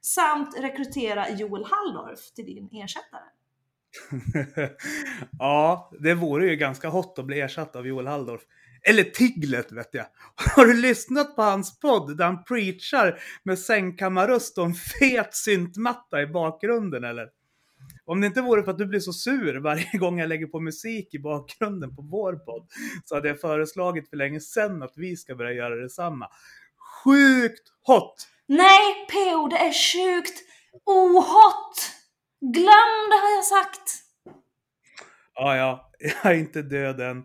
samt 0.00 0.58
rekrytera 0.58 1.30
Joel 1.30 1.64
Halldorf 1.64 2.32
till 2.34 2.46
din 2.46 2.68
ersättare. 2.72 3.24
ja, 5.38 5.92
det 6.00 6.14
vore 6.14 6.46
ju 6.46 6.56
ganska 6.56 6.88
hot 6.88 7.18
att 7.18 7.24
bli 7.24 7.40
ersatt 7.40 7.76
av 7.76 7.86
Joel 7.86 8.06
Halldorf. 8.06 8.40
Eller 8.82 9.04
Tiglet 9.04 9.72
vet 9.72 9.94
jag. 9.94 10.06
Har 10.56 10.66
du 10.66 10.74
lyssnat 10.74 11.36
på 11.36 11.42
hans 11.42 11.80
podd 11.80 12.16
där 12.16 12.24
han 12.24 12.44
preachar 12.44 13.20
med 13.42 13.58
sängkammarröst 13.58 14.58
och 14.58 14.64
en 14.64 14.74
fet 14.74 15.34
syntmatta 15.34 16.22
i 16.22 16.26
bakgrunden 16.26 17.04
eller? 17.04 17.28
Om 18.04 18.20
det 18.20 18.26
inte 18.26 18.42
vore 18.42 18.62
för 18.62 18.70
att 18.70 18.78
du 18.78 18.86
blir 18.86 19.00
så 19.00 19.12
sur 19.12 19.56
varje 19.56 19.90
gång 19.98 20.18
jag 20.18 20.28
lägger 20.28 20.46
på 20.46 20.60
musik 20.60 21.14
i 21.14 21.18
bakgrunden 21.18 21.96
på 21.96 22.02
vår 22.02 22.32
podd 22.32 22.66
så 23.04 23.14
hade 23.14 23.28
jag 23.28 23.40
föreslagit 23.40 24.10
för 24.10 24.16
länge 24.16 24.40
sedan 24.40 24.82
att 24.82 24.92
vi 24.96 25.16
ska 25.16 25.34
börja 25.34 25.52
göra 25.52 25.76
detsamma. 25.76 26.28
Sjukt 27.04 27.72
hot! 27.82 28.28
Nej 28.52 29.06
PO, 29.08 29.48
det 29.48 29.56
är 29.56 29.72
sjukt 29.72 30.42
ohot! 30.86 31.92
Glöm 32.40 33.10
det 33.10 33.16
har 33.16 33.34
jag 33.36 33.44
sagt! 33.44 33.92
Ja, 35.34 35.56
ja, 35.56 35.90
jag 35.98 36.32
är 36.32 36.38
inte 36.38 36.62
död 36.62 37.00
än. 37.00 37.24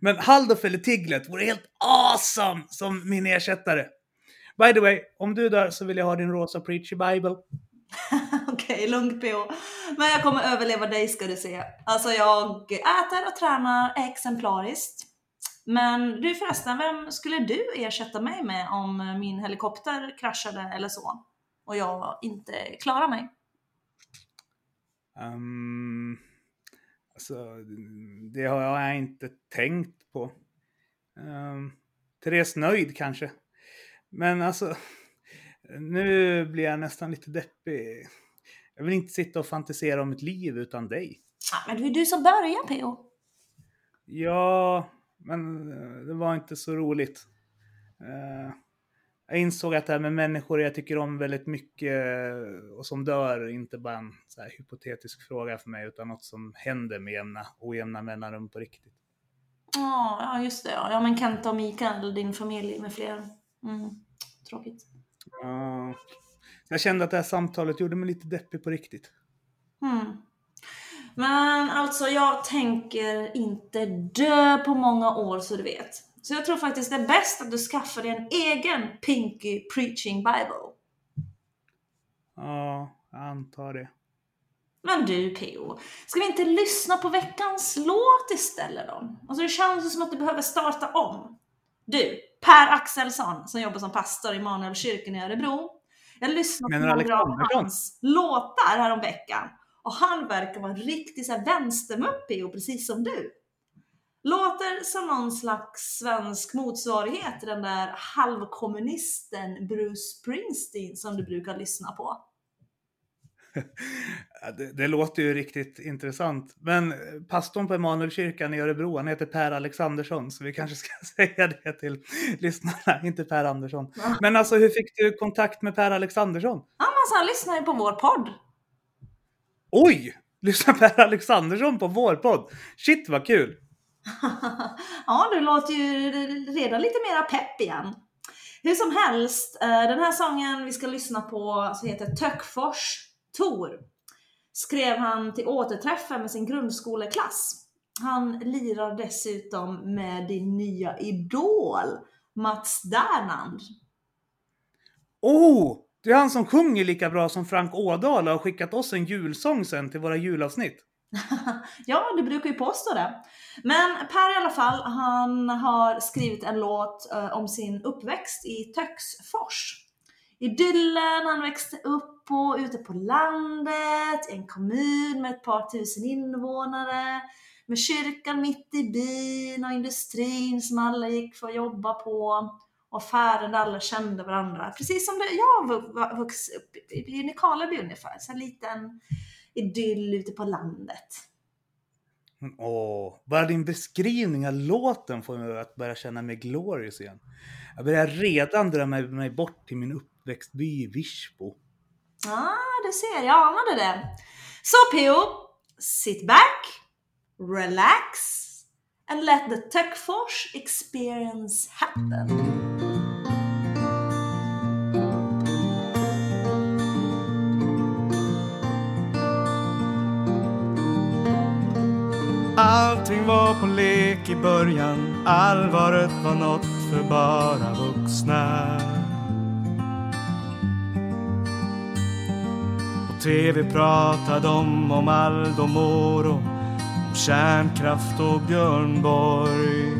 Men 0.00 0.16
Halldorf 0.16 0.64
eller 0.64 0.78
Tiglet 0.78 1.28
vore 1.28 1.44
helt 1.44 1.64
awesome 1.84 2.64
som 2.68 3.10
min 3.10 3.26
ersättare. 3.26 3.86
By 4.58 4.72
the 4.72 4.80
way, 4.80 5.00
om 5.18 5.34
du 5.34 5.48
dör 5.48 5.70
så 5.70 5.84
vill 5.84 5.96
jag 5.96 6.04
ha 6.04 6.16
din 6.16 6.30
rosa 6.30 6.60
preachy 6.60 6.96
bible. 6.96 7.36
Okej, 8.48 8.88
lugnt 8.88 9.20
PO. 9.20 9.52
Men 9.98 10.08
jag 10.10 10.22
kommer 10.22 10.42
överleva 10.52 10.86
dig 10.86 11.08
ska 11.08 11.26
du 11.26 11.36
se. 11.36 11.62
Alltså 11.86 12.08
jag 12.10 12.72
äter 12.72 13.26
och 13.26 13.36
tränar 13.36 14.08
exemplariskt. 14.10 15.05
Men 15.68 16.20
du 16.20 16.34
förresten, 16.34 16.78
vem 16.78 17.12
skulle 17.12 17.38
du 17.38 17.66
ersätta 17.76 18.20
mig 18.20 18.44
med 18.44 18.68
om 18.68 19.16
min 19.20 19.38
helikopter 19.38 20.18
kraschade 20.18 20.60
eller 20.60 20.88
så? 20.88 21.26
Och 21.64 21.76
jag 21.76 22.18
inte 22.22 22.52
klarar 22.80 23.08
mig? 23.08 23.28
Um, 25.20 26.18
alltså, 27.14 27.34
det 28.32 28.46
har 28.46 28.62
jag 28.62 28.96
inte 28.96 29.30
tänkt 29.54 30.12
på. 30.12 30.32
Um, 31.20 31.72
Therese 32.24 32.56
Nöjd 32.56 32.96
kanske. 32.96 33.30
Men 34.08 34.42
alltså, 34.42 34.76
nu 35.78 36.44
blir 36.46 36.64
jag 36.64 36.80
nästan 36.80 37.10
lite 37.10 37.30
deppig. 37.30 38.06
Jag 38.74 38.84
vill 38.84 38.94
inte 38.94 39.12
sitta 39.12 39.40
och 39.40 39.46
fantisera 39.46 40.02
om 40.02 40.12
ett 40.12 40.22
liv 40.22 40.58
utan 40.58 40.88
dig. 40.88 41.20
Ja, 41.52 41.72
men 41.72 41.82
det 41.82 41.88
är 41.88 41.94
du 41.94 42.06
som 42.06 42.22
börjar 42.22 42.66
PO. 42.66 43.10
Ja, 44.04 44.90
men 45.18 45.68
det 46.06 46.14
var 46.14 46.34
inte 46.34 46.56
så 46.56 46.76
roligt. 46.76 47.26
Uh, 48.00 48.52
jag 49.28 49.38
insåg 49.38 49.74
att 49.74 49.86
det 49.86 49.92
här 49.92 50.00
med 50.00 50.12
människor 50.12 50.60
jag 50.60 50.74
tycker 50.74 50.98
om 50.98 51.18
väldigt 51.18 51.46
mycket 51.46 52.04
och 52.78 52.86
som 52.86 53.04
dör 53.04 53.48
inte 53.48 53.78
bara 53.78 53.98
en 53.98 54.12
så 54.28 54.42
här 54.42 54.50
hypotetisk 54.58 55.28
fråga 55.28 55.58
för 55.58 55.70
mig 55.70 55.86
utan 55.86 56.08
något 56.08 56.24
som 56.24 56.52
händer 56.56 56.98
med 56.98 57.12
jämna, 57.12 57.46
ojämna 57.58 58.02
mellanrum 58.02 58.48
på 58.48 58.58
riktigt. 58.58 58.94
Ja, 59.76 60.18
ja 60.20 60.42
just 60.42 60.64
det. 60.64 60.70
Ja. 60.70 60.88
ja, 60.90 61.00
men 61.00 61.16
Kenta 61.16 61.50
och 61.50 61.56
Mikael, 61.56 62.14
din 62.14 62.32
familj 62.32 62.80
med 62.80 62.92
flera. 62.92 63.28
Mm. 63.62 63.90
Tråkigt. 64.48 64.86
Uh, 65.44 65.94
jag 66.68 66.80
kände 66.80 67.04
att 67.04 67.10
det 67.10 67.16
här 67.16 67.24
samtalet 67.24 67.80
gjorde 67.80 67.96
mig 67.96 68.06
lite 68.06 68.26
deppig 68.26 68.64
på 68.64 68.70
riktigt. 68.70 69.12
Mm. 69.82 70.22
Men 71.18 71.70
alltså 71.70 72.08
jag 72.08 72.44
tänker 72.44 73.36
inte 73.36 73.86
dö 73.86 74.58
på 74.58 74.74
många 74.74 75.16
år 75.16 75.40
så 75.40 75.56
du 75.56 75.62
vet. 75.62 75.94
Så 76.22 76.34
jag 76.34 76.44
tror 76.44 76.56
faktiskt 76.56 76.90
det 76.90 76.96
är 76.96 77.08
bäst 77.08 77.42
att 77.42 77.50
du 77.50 77.58
skaffar 77.58 78.02
dig 78.02 78.10
en 78.10 78.28
egen 78.30 78.88
Pinky 79.02 79.60
Preaching 79.60 80.16
Bible. 80.16 80.72
Ja, 82.36 82.90
jag 83.12 83.20
antar 83.20 83.74
det. 83.74 83.88
Men 84.82 85.06
du 85.06 85.34
PO, 85.34 85.78
ska 86.06 86.20
vi 86.20 86.26
inte 86.26 86.44
lyssna 86.44 86.96
på 86.96 87.08
veckans 87.08 87.76
låt 87.76 88.30
istället 88.34 88.88
då? 88.88 89.16
Alltså 89.28 89.42
det 89.42 89.48
känns 89.48 89.92
som 89.92 90.02
att 90.02 90.10
du 90.10 90.16
behöver 90.16 90.42
starta 90.42 90.92
om. 90.92 91.38
Du, 91.84 92.20
Per 92.40 92.72
Axelsson 92.72 93.48
som 93.48 93.60
jobbar 93.60 93.78
som 93.78 93.92
pastor 93.92 94.34
i 94.34 94.38
Manuelkyrkan 94.38 95.14
i 95.14 95.24
Örebro. 95.24 95.70
Jag 96.20 96.30
lyssnade 96.30 96.78
på 96.78 96.86
några 96.86 97.22
av 97.22 97.42
hans 97.54 97.98
låtar 98.02 98.78
här 98.78 98.92
om 98.92 99.00
veckan 99.00 99.48
och 99.86 99.92
han 99.92 100.28
verkar 100.28 100.60
vara 100.60 100.74
riktigt 100.74 101.28
vänstermupp 101.46 102.28
PO, 102.28 102.48
precis 102.48 102.86
som 102.86 103.04
du. 103.04 103.32
Låter 104.22 104.84
som 104.84 105.06
någon 105.06 105.32
slags 105.32 105.98
svensk 105.98 106.54
motsvarighet 106.54 107.40
till 107.40 107.48
den 107.48 107.62
där 107.62 107.92
halvkommunisten 107.96 109.66
Bruce 109.68 109.96
Springsteen 109.96 110.96
som 110.96 111.16
du 111.16 111.24
brukar 111.24 111.58
lyssna 111.58 111.92
på. 111.92 112.16
det, 114.56 114.76
det, 114.76 114.88
låter 114.88 115.22
ju 115.22 115.34
riktigt 115.34 115.78
intressant. 115.78 116.56
Men 116.60 116.94
pastorn 117.28 117.68
på 117.68 117.74
Emanuelkyrkan 117.74 118.54
i 118.54 118.60
Örebro, 118.60 118.96
han 118.96 119.08
heter 119.08 119.26
Per 119.26 119.52
Alexandersson, 119.52 120.30
så 120.30 120.44
vi 120.44 120.52
kanske 120.52 120.76
ska 120.76 120.88
säga 121.16 121.46
det 121.48 121.72
till 121.72 122.04
lyssnarna, 122.38 123.00
inte 123.04 123.24
Per 123.24 123.44
Andersson. 123.44 123.92
Men 124.20 124.36
alltså, 124.36 124.56
hur 124.56 124.68
fick 124.68 124.96
du 124.96 125.12
kontakt 125.12 125.62
med 125.62 125.74
Per 125.74 125.90
Alexandersson? 125.90 126.62
Ja, 126.78 126.84
men 126.84 127.18
han 127.18 127.26
lyssnar 127.26 127.56
ju 127.56 127.62
på 127.62 127.72
vår 127.72 127.92
podd. 127.92 128.45
Oj! 129.78 130.16
Lyssnar 130.40 130.74
Per 130.74 131.00
Alexandersson 131.00 131.78
på 131.78 131.86
vår 131.86 132.16
podd? 132.16 132.50
Shit 132.76 133.08
vad 133.08 133.26
kul! 133.26 133.56
ja, 135.06 135.28
du 135.32 135.40
låter 135.40 135.72
ju 135.72 136.10
redan 136.52 136.82
lite 136.82 136.98
mera 137.10 137.22
pepp 137.22 137.60
igen. 137.60 137.94
Hur 138.62 138.74
som 138.74 138.96
helst, 138.96 139.58
eh, 139.62 139.68
den 139.68 139.98
här 139.98 140.12
sången 140.12 140.64
vi 140.64 140.72
ska 140.72 140.86
lyssna 140.86 141.20
på 141.20 141.72
så 141.74 141.86
heter 141.86 142.06
Töckfors 142.06 143.08
Tor. 143.38 143.70
Skrev 144.52 144.96
han 144.96 145.34
till 145.34 145.46
återträffen 145.46 146.20
med 146.20 146.30
sin 146.30 146.46
grundskoleklass. 146.46 147.66
Han 148.00 148.38
lirar 148.38 148.96
dessutom 148.96 149.94
med 149.94 150.28
din 150.28 150.56
nya 150.56 150.98
idol 150.98 151.88
Mats 152.34 152.82
Dernand. 152.82 153.60
Oh! 155.22 155.85
Det 156.06 156.12
är 156.12 156.16
han 156.16 156.30
som 156.30 156.46
sjunger 156.46 156.84
lika 156.84 157.10
bra 157.10 157.28
som 157.28 157.46
Frank 157.46 157.74
Ådahl 157.74 158.28
och 158.28 158.32
har 158.32 158.38
skickat 158.38 158.74
oss 158.74 158.92
en 158.92 159.04
julsång 159.04 159.64
sen 159.64 159.90
till 159.90 160.00
våra 160.00 160.16
julavsnitt. 160.16 160.78
ja, 161.86 162.04
du 162.16 162.22
brukar 162.22 162.50
ju 162.50 162.54
påstå 162.54 162.94
det. 162.94 163.14
Men 163.64 163.96
Per 164.12 164.32
i 164.32 164.36
alla 164.36 164.50
fall, 164.50 164.82
han 164.82 165.48
har 165.48 166.00
skrivit 166.00 166.44
en 166.44 166.60
låt 166.60 167.12
eh, 167.12 167.38
om 167.38 167.48
sin 167.48 167.82
uppväxt 167.82 168.46
i 168.46 168.72
Töcksfors. 168.72 169.86
Idyllen 170.40 171.26
han 171.26 171.42
växte 171.42 171.76
upp 171.76 172.26
på, 172.26 172.56
ute 172.58 172.78
på 172.78 172.92
landet, 172.92 174.30
i 174.30 174.34
en 174.34 174.46
kommun 174.46 175.22
med 175.22 175.30
ett 175.30 175.44
par 175.44 175.70
tusen 175.70 176.04
invånare, 176.04 177.20
med 177.66 177.78
kyrkan 177.78 178.40
mitt 178.40 178.74
i 178.74 178.82
byn 178.82 179.64
och 179.64 179.72
industrin 179.72 180.62
som 180.62 180.78
alla 180.78 181.08
gick 181.08 181.36
för 181.36 181.48
att 181.48 181.54
jobba 181.54 181.94
på 181.94 182.50
affären 182.96 183.52
där 183.52 183.58
alla 183.58 183.80
kände 183.80 184.22
varandra. 184.22 184.72
Precis 184.78 185.06
som 185.06 185.18
det, 185.18 185.24
jag 185.34 186.16
vuxit 186.18 186.56
upp 186.56 186.76
i, 186.92 187.22
Nykarleby 187.22 187.78
ungefär, 187.78 188.18
så 188.18 188.32
en 188.32 188.38
liten 188.38 189.00
idyll 189.54 190.14
ute 190.14 190.32
på 190.32 190.44
landet. 190.44 191.08
Åh, 192.58 193.20
bara 193.24 193.46
din 193.46 193.64
beskrivning 193.64 194.46
av 194.46 194.54
låten 194.54 195.22
får 195.22 195.38
mig 195.38 195.60
att 195.60 195.74
börja 195.74 195.94
känna 195.94 196.22
mig 196.22 196.36
glorious 196.36 197.00
igen. 197.00 197.20
Jag 197.76 197.84
börjar 197.84 198.06
redan 198.06 198.70
dra 198.70 198.86
mig, 198.86 199.08
mig 199.08 199.30
bort 199.30 199.68
till 199.68 199.76
min 199.76 199.92
uppväxtby 199.92 200.82
i 200.82 200.86
Virsbo. 200.86 201.56
Ja, 202.24 202.32
ah, 202.32 202.86
du 202.86 202.92
ser, 202.92 203.26
jag 203.26 203.38
anade 203.38 203.74
det. 203.74 204.16
Så 204.62 204.76
P.O. 204.92 205.16
Sit 205.78 206.26
back, 206.26 206.66
relax 207.38 208.46
and 209.08 209.24
let 209.24 209.48
the 209.48 209.56
Töckfors 209.56 210.54
experience 210.54 211.68
happen. 211.70 212.65
Allting 223.06 223.26
var 223.26 223.54
på 223.54 223.66
lek 223.66 224.28
i 224.28 224.36
början, 224.36 225.22
allvaret 225.26 226.10
var 226.24 226.34
något 226.34 226.64
för 226.64 227.08
bara 227.08 227.74
vuxna. 227.74 228.78
På 233.06 233.22
TV 233.22 233.64
pratade 233.64 234.40
de 234.40 234.92
om 234.92 235.08
Aldo 235.08 235.66
Moro, 235.66 236.32
om 236.32 237.14
kärnkraft 237.14 238.20
och 238.20 238.40
Björn 238.40 239.02
Borg. 239.02 239.92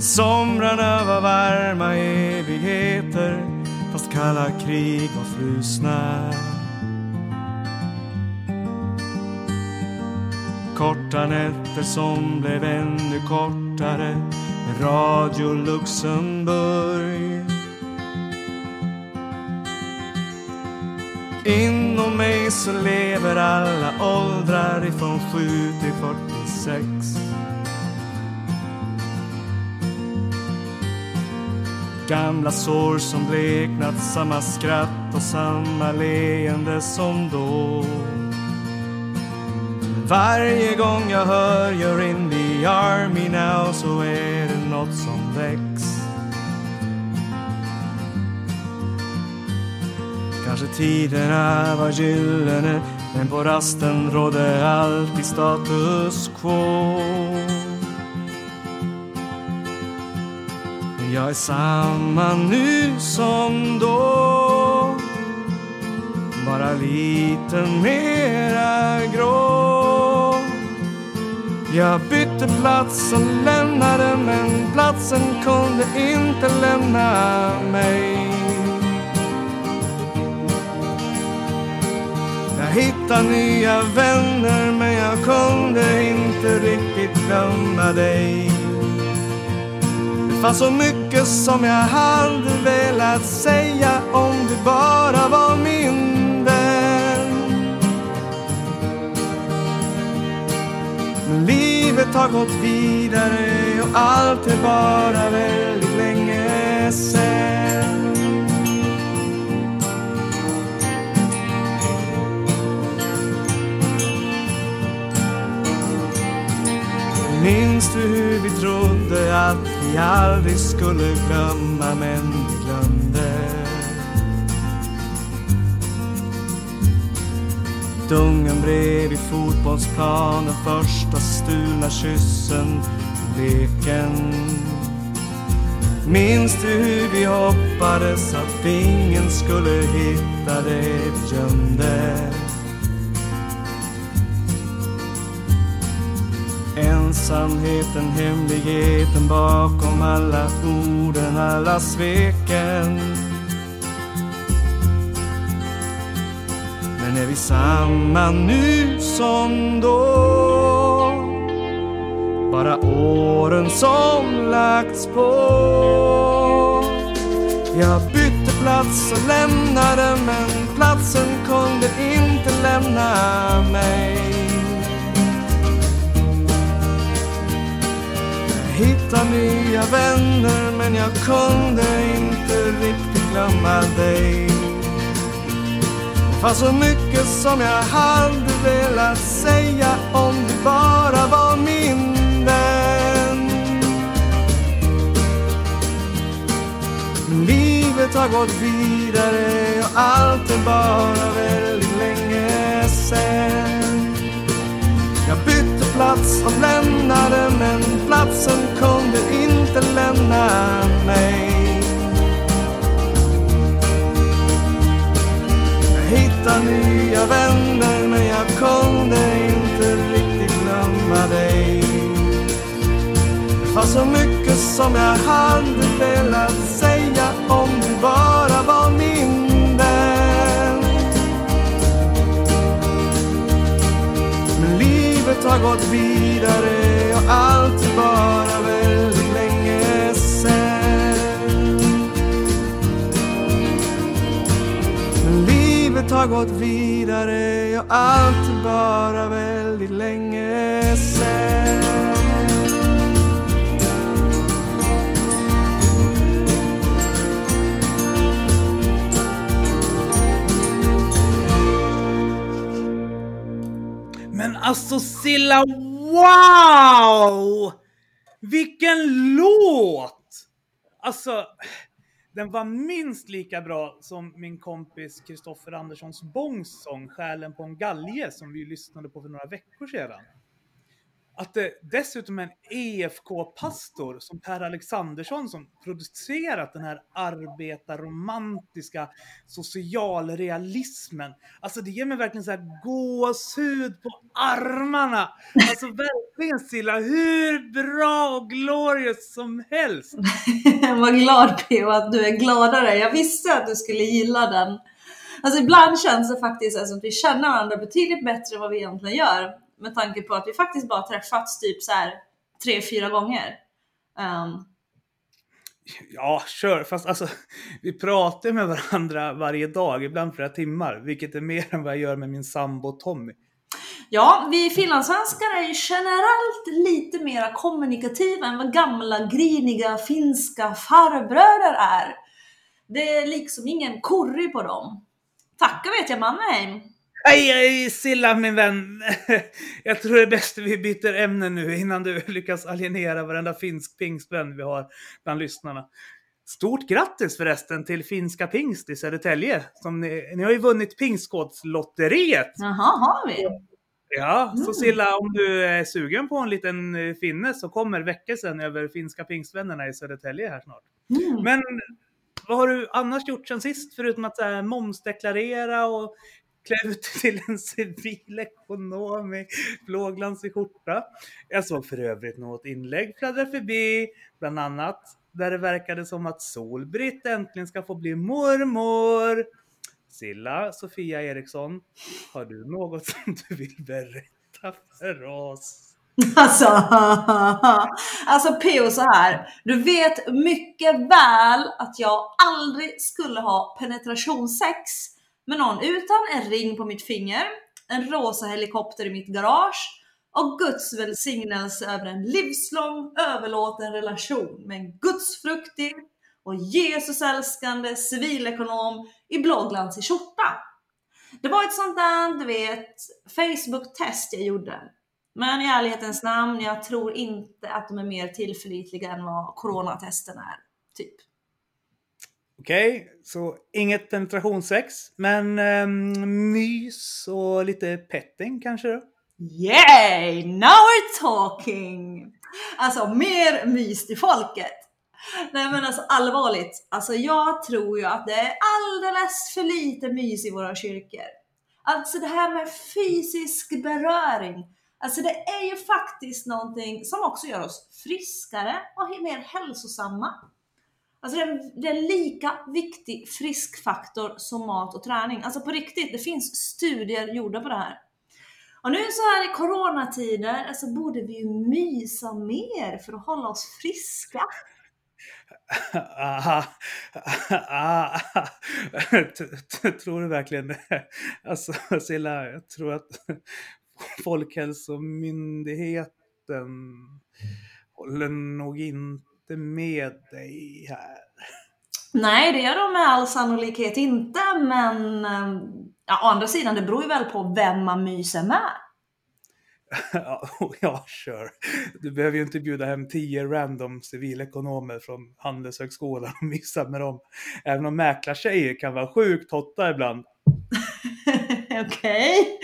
Somrarna 0.00 1.04
var 1.04 1.20
varma 1.20 1.94
evigheter 1.94 3.46
fast 3.92 4.12
kalla 4.12 4.50
krig 4.50 5.10
var 5.16 5.24
frusna. 5.24 6.30
Korta 10.82 11.26
nätter 11.26 11.82
som 11.82 12.40
blev 12.40 12.64
ännu 12.64 13.20
kortare 13.28 14.16
med 14.66 14.80
Radio 14.80 15.52
Luxemburg. 15.52 17.44
Inom 21.44 22.16
mig 22.16 22.50
så 22.50 22.72
lever 22.72 23.36
alla 23.36 23.90
åldrar 24.00 24.86
ifrån 24.86 25.20
7 25.32 25.38
till 25.80 25.92
46. 25.92 26.86
Gamla 32.08 32.50
sår 32.50 32.98
som 32.98 33.26
bleknat, 33.30 34.02
samma 34.02 34.40
skratt 34.40 35.14
och 35.14 35.22
samma 35.22 35.92
leende 35.92 36.80
som 36.80 37.28
då. 37.32 37.84
Varje 40.12 40.74
gång 40.74 41.10
jag 41.10 41.26
hör 41.26 41.72
You're 41.72 42.10
in 42.10 42.30
the 42.30 42.66
army 42.66 43.28
now 43.28 43.72
så 43.72 44.00
är 44.00 44.48
det 44.48 44.70
något 44.70 44.94
som 44.94 45.34
väcks. 45.36 46.02
Kanske 50.46 50.66
tiderna 50.66 51.76
var 51.76 51.90
gyllene 51.90 52.80
men 53.14 53.28
på 53.28 53.44
rasten 53.44 54.10
rådde 54.10 54.68
alltid 54.68 55.24
status 55.24 56.30
quo. 56.40 57.00
Men 60.98 61.12
jag 61.12 61.30
är 61.30 61.34
samma 61.34 62.34
nu 62.34 62.92
som 62.98 63.78
då 63.78 64.94
Bara 66.46 66.72
lite 66.72 67.66
mera 67.82 69.06
grå 69.06 69.51
jag 71.74 72.00
bytte 72.00 72.48
plats 72.60 73.12
och 73.12 73.44
lämnade 73.44 74.16
men 74.16 74.72
platsen 74.72 75.20
kunde 75.44 75.84
inte 75.96 76.60
lämna 76.60 77.50
mig. 77.72 78.28
Jag 82.58 82.82
hittade 82.82 83.22
nya 83.22 83.82
vänner 83.82 84.72
men 84.72 84.92
jag 84.92 85.24
kunde 85.24 86.08
inte 86.08 86.58
riktigt 86.58 87.26
glömma 87.26 87.92
dig. 87.92 88.50
Det 90.30 90.42
fanns 90.42 90.58
så 90.58 90.70
mycket 90.70 91.26
som 91.26 91.64
jag 91.64 91.82
hade 91.82 92.50
velat 92.64 93.24
säga 93.24 94.00
om 94.12 94.34
du 94.48 94.64
bara 94.64 95.28
var 95.28 95.56
min. 95.56 96.21
Livet 102.12 102.14
har 102.14 102.28
gått 102.28 102.54
vidare 102.62 103.82
och 103.82 103.98
allt 103.98 104.46
är 104.46 104.62
bara 104.62 105.30
väldigt 105.30 105.96
länge 105.96 106.92
sen. 106.92 108.12
Minns 117.42 117.94
du 117.94 118.00
hur 118.00 118.40
vi 118.40 118.50
trodde 118.50 119.48
att 119.48 119.68
vi 119.82 119.98
aldrig 119.98 120.58
skulle 120.58 121.14
glömma 121.28 121.94
men 121.94 122.41
Dungen 128.12 128.60
bredvid 128.62 129.18
fotbollsplanen, 129.18 130.54
första 130.64 131.16
stulna 131.16 131.90
kyssen 131.90 132.80
leken 133.36 134.32
Minns 136.06 136.62
du 136.62 136.68
hur 136.68 137.08
vi 137.08 137.24
hoppades 137.24 138.34
att 138.34 138.66
ingen 138.66 139.30
skulle 139.30 139.70
hitta 139.70 140.62
det 140.64 140.80
vi 140.80 141.36
gömde 141.36 142.16
Ensamheten, 146.76 148.10
hemligheten 148.10 149.28
bakom 149.28 150.02
alla 150.02 150.46
orden, 150.64 151.36
alla 151.36 151.80
sveken. 151.80 153.00
Men 157.12 157.22
är 157.22 157.26
vi 157.26 157.36
samma 157.36 158.30
nu 158.30 159.00
som 159.00 159.80
då? 159.80 159.98
Bara 162.52 162.76
åren 162.78 163.70
som 163.70 164.50
lagts 164.50 165.06
på. 165.06 165.30
Jag 167.80 168.02
bytte 168.02 168.52
plats 168.62 169.12
och 169.12 169.28
lämnade 169.28 170.16
men 170.26 170.76
platsen 170.76 171.28
kunde 171.46 171.86
inte 172.14 172.62
lämna 172.62 173.14
mig. 173.72 174.18
Jag 178.48 178.86
hitta 178.86 179.24
nya 179.24 179.82
vänner 179.82 180.72
men 180.78 180.94
jag 180.94 181.14
kunde 181.14 181.82
inte 182.16 182.86
riktigt 182.86 183.30
glömma 183.32 183.80
dig. 183.96 184.51
Det 186.42 186.48
fanns 186.48 186.58
så 186.58 186.72
mycket 186.72 187.26
som 187.26 187.60
jag 187.60 187.82
hade 187.82 188.52
velat 188.64 189.18
säga 189.18 189.94
om 190.12 190.34
du 190.48 190.64
bara 190.64 191.26
var 191.26 191.56
min 191.56 192.14
vän. 192.44 193.50
Livet 197.46 198.14
har 198.14 198.28
gått 198.28 198.62
vidare 198.62 199.84
och 199.84 200.00
allt 200.00 200.50
är 200.50 200.64
bara 200.64 201.32
väldigt 201.34 201.98
länge 201.98 202.88
sen. 202.88 204.16
Jag 205.28 205.38
bytte 205.46 205.92
plats 205.94 206.42
och 206.44 206.60
lämnade 206.60 207.50
men 207.58 208.06
platsen 208.06 208.58
kunde 208.78 209.42
inte 209.42 209.80
lämna 209.94 210.48
mig. 211.06 211.71
Hitta 216.42 216.58
nya 216.58 217.26
vänner 217.26 218.08
men 218.08 218.26
jag 218.26 218.46
kunde 218.46 219.16
inte 219.46 219.96
riktigt 220.12 220.62
glömma 220.62 221.26
dig. 221.26 221.84
Det 223.64 223.72
var 223.74 223.82
så 223.82 224.04
mycket 224.04 224.58
som 224.58 224.94
jag 224.94 225.16
hade 225.16 225.86
velat 225.98 226.68
säga 226.68 227.28
om 227.48 227.68
du 227.82 228.02
bara 228.02 228.62
var 228.62 228.90
min 228.90 229.76
vän. 229.76 230.84
Men 234.60 234.78
livet 234.78 235.44
har 235.44 235.58
gått 235.58 235.88
vidare 235.92 237.14
och 237.14 237.32
allt 237.32 237.84
är 237.84 237.96
bara 237.96 238.51
har 246.12 246.26
gått 246.26 246.50
vidare 246.50 247.78
och 247.78 247.86
allt 247.88 248.48
är 248.50 248.62
bara 248.64 249.28
väldigt 249.28 249.90
länge 249.90 250.82
sen. 250.96 251.82
Men 264.32 264.56
alltså 264.56 265.00
Silla, 265.00 265.64
wow! 266.12 267.72
Vilken 268.40 269.34
låt! 269.36 270.18
Alltså, 271.02 271.44
den 272.32 272.50
var 272.50 272.64
minst 272.64 273.28
lika 273.28 273.60
bra 273.60 273.98
som 274.00 274.32
min 274.36 274.58
kompis 274.58 275.20
Kristoffer 275.20 275.72
Anderssons 275.72 276.22
Bångs 276.22 276.82
sång 276.82 277.08
Själen 277.08 277.54
på 277.54 277.62
en 277.62 277.76
galge 277.76 278.30
som 278.30 278.52
vi 278.52 278.64
lyssnade 278.64 279.08
på 279.08 279.22
för 279.22 279.28
några 279.28 279.46
veckor 279.46 279.86
sedan 279.86 280.20
att 281.42 281.54
det 281.54 281.70
dessutom 281.82 282.38
är 282.38 282.42
en 282.42 282.50
EFK-pastor 282.70 284.16
som 284.18 284.40
Per 284.40 284.60
Alexandersson 284.60 285.48
som 285.48 285.66
producerat 285.84 286.72
den 286.72 286.84
här 286.84 286.98
arbetarromantiska 287.14 289.08
socialrealismen. 289.46 291.32
Alltså 291.60 291.80
det 291.80 291.90
ger 291.90 292.04
mig 292.04 292.18
verkligen 292.18 292.44
så 292.44 292.50
här 292.50 292.82
gåshud 292.84 294.02
på 294.02 294.10
armarna. 294.34 295.28
Alltså 295.70 295.86
verkligen 295.86 296.58
Silla, 296.58 296.98
hur 296.98 297.72
bra 297.72 298.36
och 298.36 298.50
glorious 298.50 299.34
som 299.34 299.64
helst. 299.70 300.14
Vad 300.96 301.14
glad 301.14 301.62
P.O. 301.68 301.90
att 301.90 302.12
du 302.12 302.26
är 302.26 302.36
gladare. 302.36 302.94
Jag 302.94 303.10
visste 303.10 303.54
att 303.54 303.66
du 303.66 303.76
skulle 303.76 304.02
gilla 304.02 304.50
den. 304.50 304.78
Alltså 305.42 305.60
ibland 305.60 306.00
känns 306.00 306.34
det 306.34 306.40
faktiskt 306.40 306.88
som 306.88 306.98
att 306.98 307.04
vi 307.04 307.10
känner 307.10 307.48
varandra 307.48 307.76
betydligt 307.76 308.24
bättre 308.24 308.54
än 308.54 308.60
vad 308.60 308.70
vi 308.70 308.76
egentligen 308.76 309.16
gör. 309.16 309.61
Med 309.82 309.94
tanke 309.94 310.22
på 310.22 310.34
att 310.34 310.44
vi 310.46 310.52
faktiskt 310.52 310.88
bara 310.88 311.08
träffats 311.08 311.60
typ 311.60 311.82
så 311.82 311.92
här 311.92 312.14
tre, 312.64 312.82
fyra 312.82 313.08
gånger. 313.08 313.58
Um, 314.18 314.72
Ja, 316.10 316.42
kör. 316.46 316.84
Fast 316.84 317.06
alltså, 317.06 317.28
vi 317.82 317.98
pratar 317.98 318.52
med 318.52 318.68
varandra 318.68 319.32
varje 319.32 319.66
dag, 319.66 320.04
ibland 320.04 320.34
flera 320.34 320.48
timmar, 320.48 321.02
vilket 321.04 321.34
är 321.34 321.40
mer 321.40 321.64
än 321.70 321.82
vad 321.82 321.92
jag 321.92 322.00
gör 322.00 322.16
med 322.16 322.28
min 322.28 322.44
sambo 322.44 322.92
Tommy. 322.92 323.32
ja, 324.10 324.48
vi 324.50 324.70
finlandssvenskar 324.70 325.56
är 325.56 325.62
ju 325.62 325.74
generellt 325.74 326.88
lite 326.88 327.24
mer 327.24 327.52
kommunikativa 327.52 328.46
än 328.46 328.58
vad 328.58 328.72
gamla 328.72 329.26
griniga 329.26 329.96
finska 329.96 330.74
farbröder 330.74 331.74
är. 331.78 332.16
Det 332.88 333.16
är 333.16 333.26
liksom 333.26 333.68
ingen 333.68 334.00
korri 334.00 334.48
på 334.48 334.62
dem. 334.62 335.06
Tacka 335.58 335.90
vet 336.00 336.10
jag 336.10 336.20
Mannheim. 336.20 336.80
Aj, 337.24 337.52
aj, 337.52 337.90
Silla 337.90 338.34
min 338.34 338.54
vän. 338.54 339.02
Jag 339.84 340.02
tror 340.02 340.16
det 340.16 340.22
är 340.22 340.26
bäst 340.26 340.58
att 340.58 340.64
vi 340.64 340.78
byter 340.78 341.14
ämne 341.14 341.48
nu 341.48 341.76
innan 341.76 342.02
du 342.02 342.22
lyckas 342.26 342.66
alienera 342.66 343.24
varenda 343.24 343.54
finsk 343.54 343.98
pingstvän 343.98 344.56
vi 344.56 344.62
har 344.62 344.86
bland 345.24 345.40
lyssnarna. 345.40 345.88
Stort 346.46 346.88
grattis 346.88 347.36
förresten 347.36 347.84
till 347.84 348.04
finska 348.04 348.46
pingst 348.46 348.90
i 348.90 348.96
Södertälje. 348.96 349.62
Som 349.74 350.00
ni, 350.00 350.32
ni 350.36 350.42
har 350.42 350.50
ju 350.50 350.58
vunnit 350.58 350.98
Pingstgårdslotteriet. 350.98 352.52
Jaha, 352.56 352.98
har 352.98 353.28
vi? 353.28 353.48
Ja, 354.08 354.52
så 354.56 354.62
Mm. 354.62 354.74
Silla 354.74 355.16
om 355.16 355.32
du 355.32 355.64
är 355.64 355.84
sugen 355.84 356.28
på 356.28 356.38
en 356.38 356.50
liten 356.50 356.94
eh, 356.94 357.14
finne 357.14 357.54
så 357.54 357.68
kommer 357.68 358.00
väckelsen 358.00 358.60
över 358.60 358.88
finska 358.88 359.24
pingstvännerna 359.24 359.88
i 359.88 359.92
Södertälje 359.94 360.48
här 360.48 360.60
snart. 360.60 360.82
Mm. 361.10 361.42
Men 361.42 361.62
vad 362.48 362.58
har 362.58 362.68
du 362.68 362.88
annars 362.92 363.28
gjort 363.28 363.48
sen 363.48 363.60
sist 363.60 363.94
förutom 363.94 364.24
att 364.24 364.36
så 364.36 364.42
här, 364.42 364.62
momsdeklarera 364.62 365.86
och 365.86 366.14
klä 366.64 366.90
ut 366.90 367.02
dig 367.02 367.20
till 367.20 367.40
en 367.48 367.58
civilekonom 367.58 369.34
i 369.34 369.46
blåglansig 369.86 370.54
skjorta? 370.54 371.04
Jag 371.48 371.64
såg 371.64 371.86
för 371.86 371.98
övrigt 371.98 372.38
något 372.38 372.66
inlägg 372.66 373.18
fladdra 373.18 373.46
förbi, 373.46 374.08
bland 374.38 374.58
annat 374.58 375.18
där 375.32 375.50
det 375.50 375.58
verkade 375.58 376.06
som 376.06 376.26
att 376.26 376.42
Solbritt 376.42 377.26
äntligen 377.26 377.66
ska 377.66 377.82
få 377.82 377.94
bli 377.94 378.14
mormor. 378.14 379.44
Silla, 380.10 380.72
Sofia 380.72 381.22
Eriksson, 381.22 381.80
har 382.32 382.44
du 382.44 382.64
något 382.64 383.06
som 383.06 383.36
du 383.48 383.54
vill 383.54 383.76
berätta 383.78 384.78
för 384.98 385.24
oss? 385.24 385.88
Alltså, 386.36 386.66
alltså 388.26 388.52
P.O. 388.62 388.90
så 388.90 389.00
här. 389.00 389.48
Du 389.64 389.82
vet 389.82 390.32
mycket 390.32 390.94
väl 390.94 391.64
att 391.78 391.98
jag 391.98 392.26
aldrig 392.44 393.02
skulle 393.02 393.40
ha 393.40 393.76
penetrationssex 393.80 394.76
med 395.46 395.58
någon 395.58 395.84
utan 395.84 396.18
en 396.34 396.50
ring 396.50 396.76
på 396.76 396.84
mitt 396.84 397.02
finger, 397.02 397.44
en 397.88 398.10
rosa 398.10 398.46
helikopter 398.46 399.06
i 399.06 399.10
mitt 399.10 399.26
garage 399.26 400.02
och 400.38 400.58
Guds 400.58 400.98
välsignelse 400.98 401.86
över 401.86 402.06
en 402.06 402.22
livslång 402.22 403.14
överlåten 403.18 403.92
relation 403.92 404.62
med 404.66 404.76
en 404.76 404.98
gudsfruktig 404.98 405.94
och 406.44 406.54
Jesusälskande 406.54 407.96
civilekonom 407.96 409.08
i 409.28 409.38
blåglansig 409.38 410.04
skjorta. 410.04 410.54
Det 411.42 411.48
var 411.48 411.64
ett 411.64 411.72
sånt 411.72 411.96
där, 411.96 412.38
du 412.38 412.44
vet, 412.44 412.94
Facebook-test 413.36 414.32
jag 414.32 414.42
gjorde. 414.42 414.80
Men 415.34 415.60
i 415.60 415.64
ärlighetens 415.64 416.22
namn, 416.22 416.60
jag 416.60 416.82
tror 416.82 417.12
inte 417.12 417.68
att 417.68 417.88
de 417.88 417.98
är 417.98 418.04
mer 418.04 418.28
tillförlitliga 418.28 419.12
än 419.12 419.24
vad 419.24 419.54
coronatesten 419.54 420.38
är. 420.38 420.56
Typ. 420.96 421.14
Okej, 422.62 423.08
så 423.24 423.56
inget 423.72 424.10
penetrationssex, 424.10 424.94
men 425.16 425.58
um, 425.58 426.52
mys 426.52 427.28
och 427.28 427.64
lite 427.64 427.96
petting 427.96 428.60
kanske 428.60 428.88
då? 428.88 429.02
Yay! 429.38 430.44
Now 430.46 430.68
we're 430.68 431.20
talking! 431.20 432.32
Alltså 432.76 433.14
mer 433.14 433.66
mys 433.66 434.06
till 434.06 434.18
folket. 434.18 434.72
Nej 435.52 435.70
men 435.70 435.84
alltså 435.84 436.02
allvarligt, 436.08 436.86
alltså 436.88 437.14
jag 437.14 437.62
tror 437.62 437.98
ju 437.98 438.04
att 438.04 438.26
det 438.26 438.32
är 438.32 438.56
alldeles 438.74 439.54
för 439.54 439.62
lite 439.62 440.08
mys 440.08 440.46
i 440.46 440.50
våra 440.50 440.74
kyrkor. 440.74 441.30
Alltså 441.82 442.18
det 442.18 442.26
här 442.26 442.54
med 442.54 442.68
fysisk 442.94 443.82
beröring, 443.82 444.64
alltså 444.98 445.22
det 445.22 445.34
är 445.34 445.70
ju 445.70 445.76
faktiskt 445.76 446.46
någonting 446.46 447.04
som 447.04 447.20
också 447.22 447.46
gör 447.46 447.64
oss 447.64 448.02
friskare 448.02 448.76
och 448.96 449.22
mer 449.22 449.38
hälsosamma. 449.38 450.34
Alltså 451.22 451.38
det 451.38 451.42
är, 451.42 451.80
det 451.80 451.88
är 451.88 451.94
en 451.96 452.06
lika 452.06 452.58
viktig 452.72 453.28
friskfaktor 453.28 454.34
som 454.36 454.66
mat 454.66 454.94
och 454.94 455.02
träning. 455.02 455.42
Alltså 455.42 455.60
på 455.60 455.70
riktigt, 455.70 456.12
det 456.12 456.18
finns 456.18 456.56
studier 456.56 457.34
gjorda 457.34 457.60
på 457.60 457.68
det 457.68 457.78
här. 457.78 457.98
Och 458.82 458.90
nu 458.90 458.98
så 458.98 459.22
här 459.22 459.50
i 459.50 459.54
coronatider 459.54 460.72
så 460.72 460.94
borde 460.94 461.22
vi 461.22 461.38
ju 461.38 461.48
mysa 461.68 462.34
mer 462.34 462.98
för 462.98 463.12
att 463.12 463.26
hålla 463.26 463.48
oss 463.48 463.78
friska. 463.80 464.42
Aha. 466.18 466.64
Ah, 467.50 468.20
ah. 468.34 468.50
Tror 470.04 470.20
du 470.20 470.28
verkligen 470.28 470.68
det? 470.68 471.08
Alltså 471.44 471.72
Silla, 472.00 472.50
jag 472.50 472.68
tror 472.68 472.92
att 472.92 473.08
Folkhälsomyndigheten 474.24 476.10
håller 477.92 478.28
nog 478.28 478.80
inte 478.80 479.31
med 479.56 480.12
dig 480.30 480.86
här. 480.88 481.18
Nej, 482.14 482.52
det 482.52 482.60
gör 482.60 482.76
de 482.76 482.92
med 482.92 483.08
all 483.08 483.26
sannolikhet 483.26 483.96
inte, 483.96 484.40
men 484.58 485.24
eh, 485.24 485.62
ja, 486.06 486.20
å 486.22 486.26
andra 486.26 486.46
sidan, 486.46 486.74
det 486.74 486.82
beror 486.82 487.02
ju 487.02 487.08
väl 487.08 487.24
på 487.24 487.54
vem 487.56 487.84
man 487.84 488.04
myser 488.04 488.42
med. 488.42 488.70
Ja, 490.12 490.48
ja, 490.80 491.04
sure. 491.06 491.48
Du 492.00 492.10
behöver 492.10 492.36
ju 492.36 492.42
inte 492.42 492.60
bjuda 492.60 492.86
hem 492.86 493.08
tio 493.08 493.44
random 493.44 494.02
civilekonomer 494.02 494.98
från 494.98 495.34
Handelshögskolan 495.36 496.32
och 496.40 496.46
missa 496.46 496.88
med 496.88 497.00
dem. 497.00 497.20
Även 497.64 497.86
om 497.86 497.96
mäklartjejer 497.96 498.78
kan 498.80 498.94
vara 498.94 499.12
sjukt 499.12 499.50
hotta 499.50 499.90
ibland. 499.90 500.24
Okej. 501.86 502.58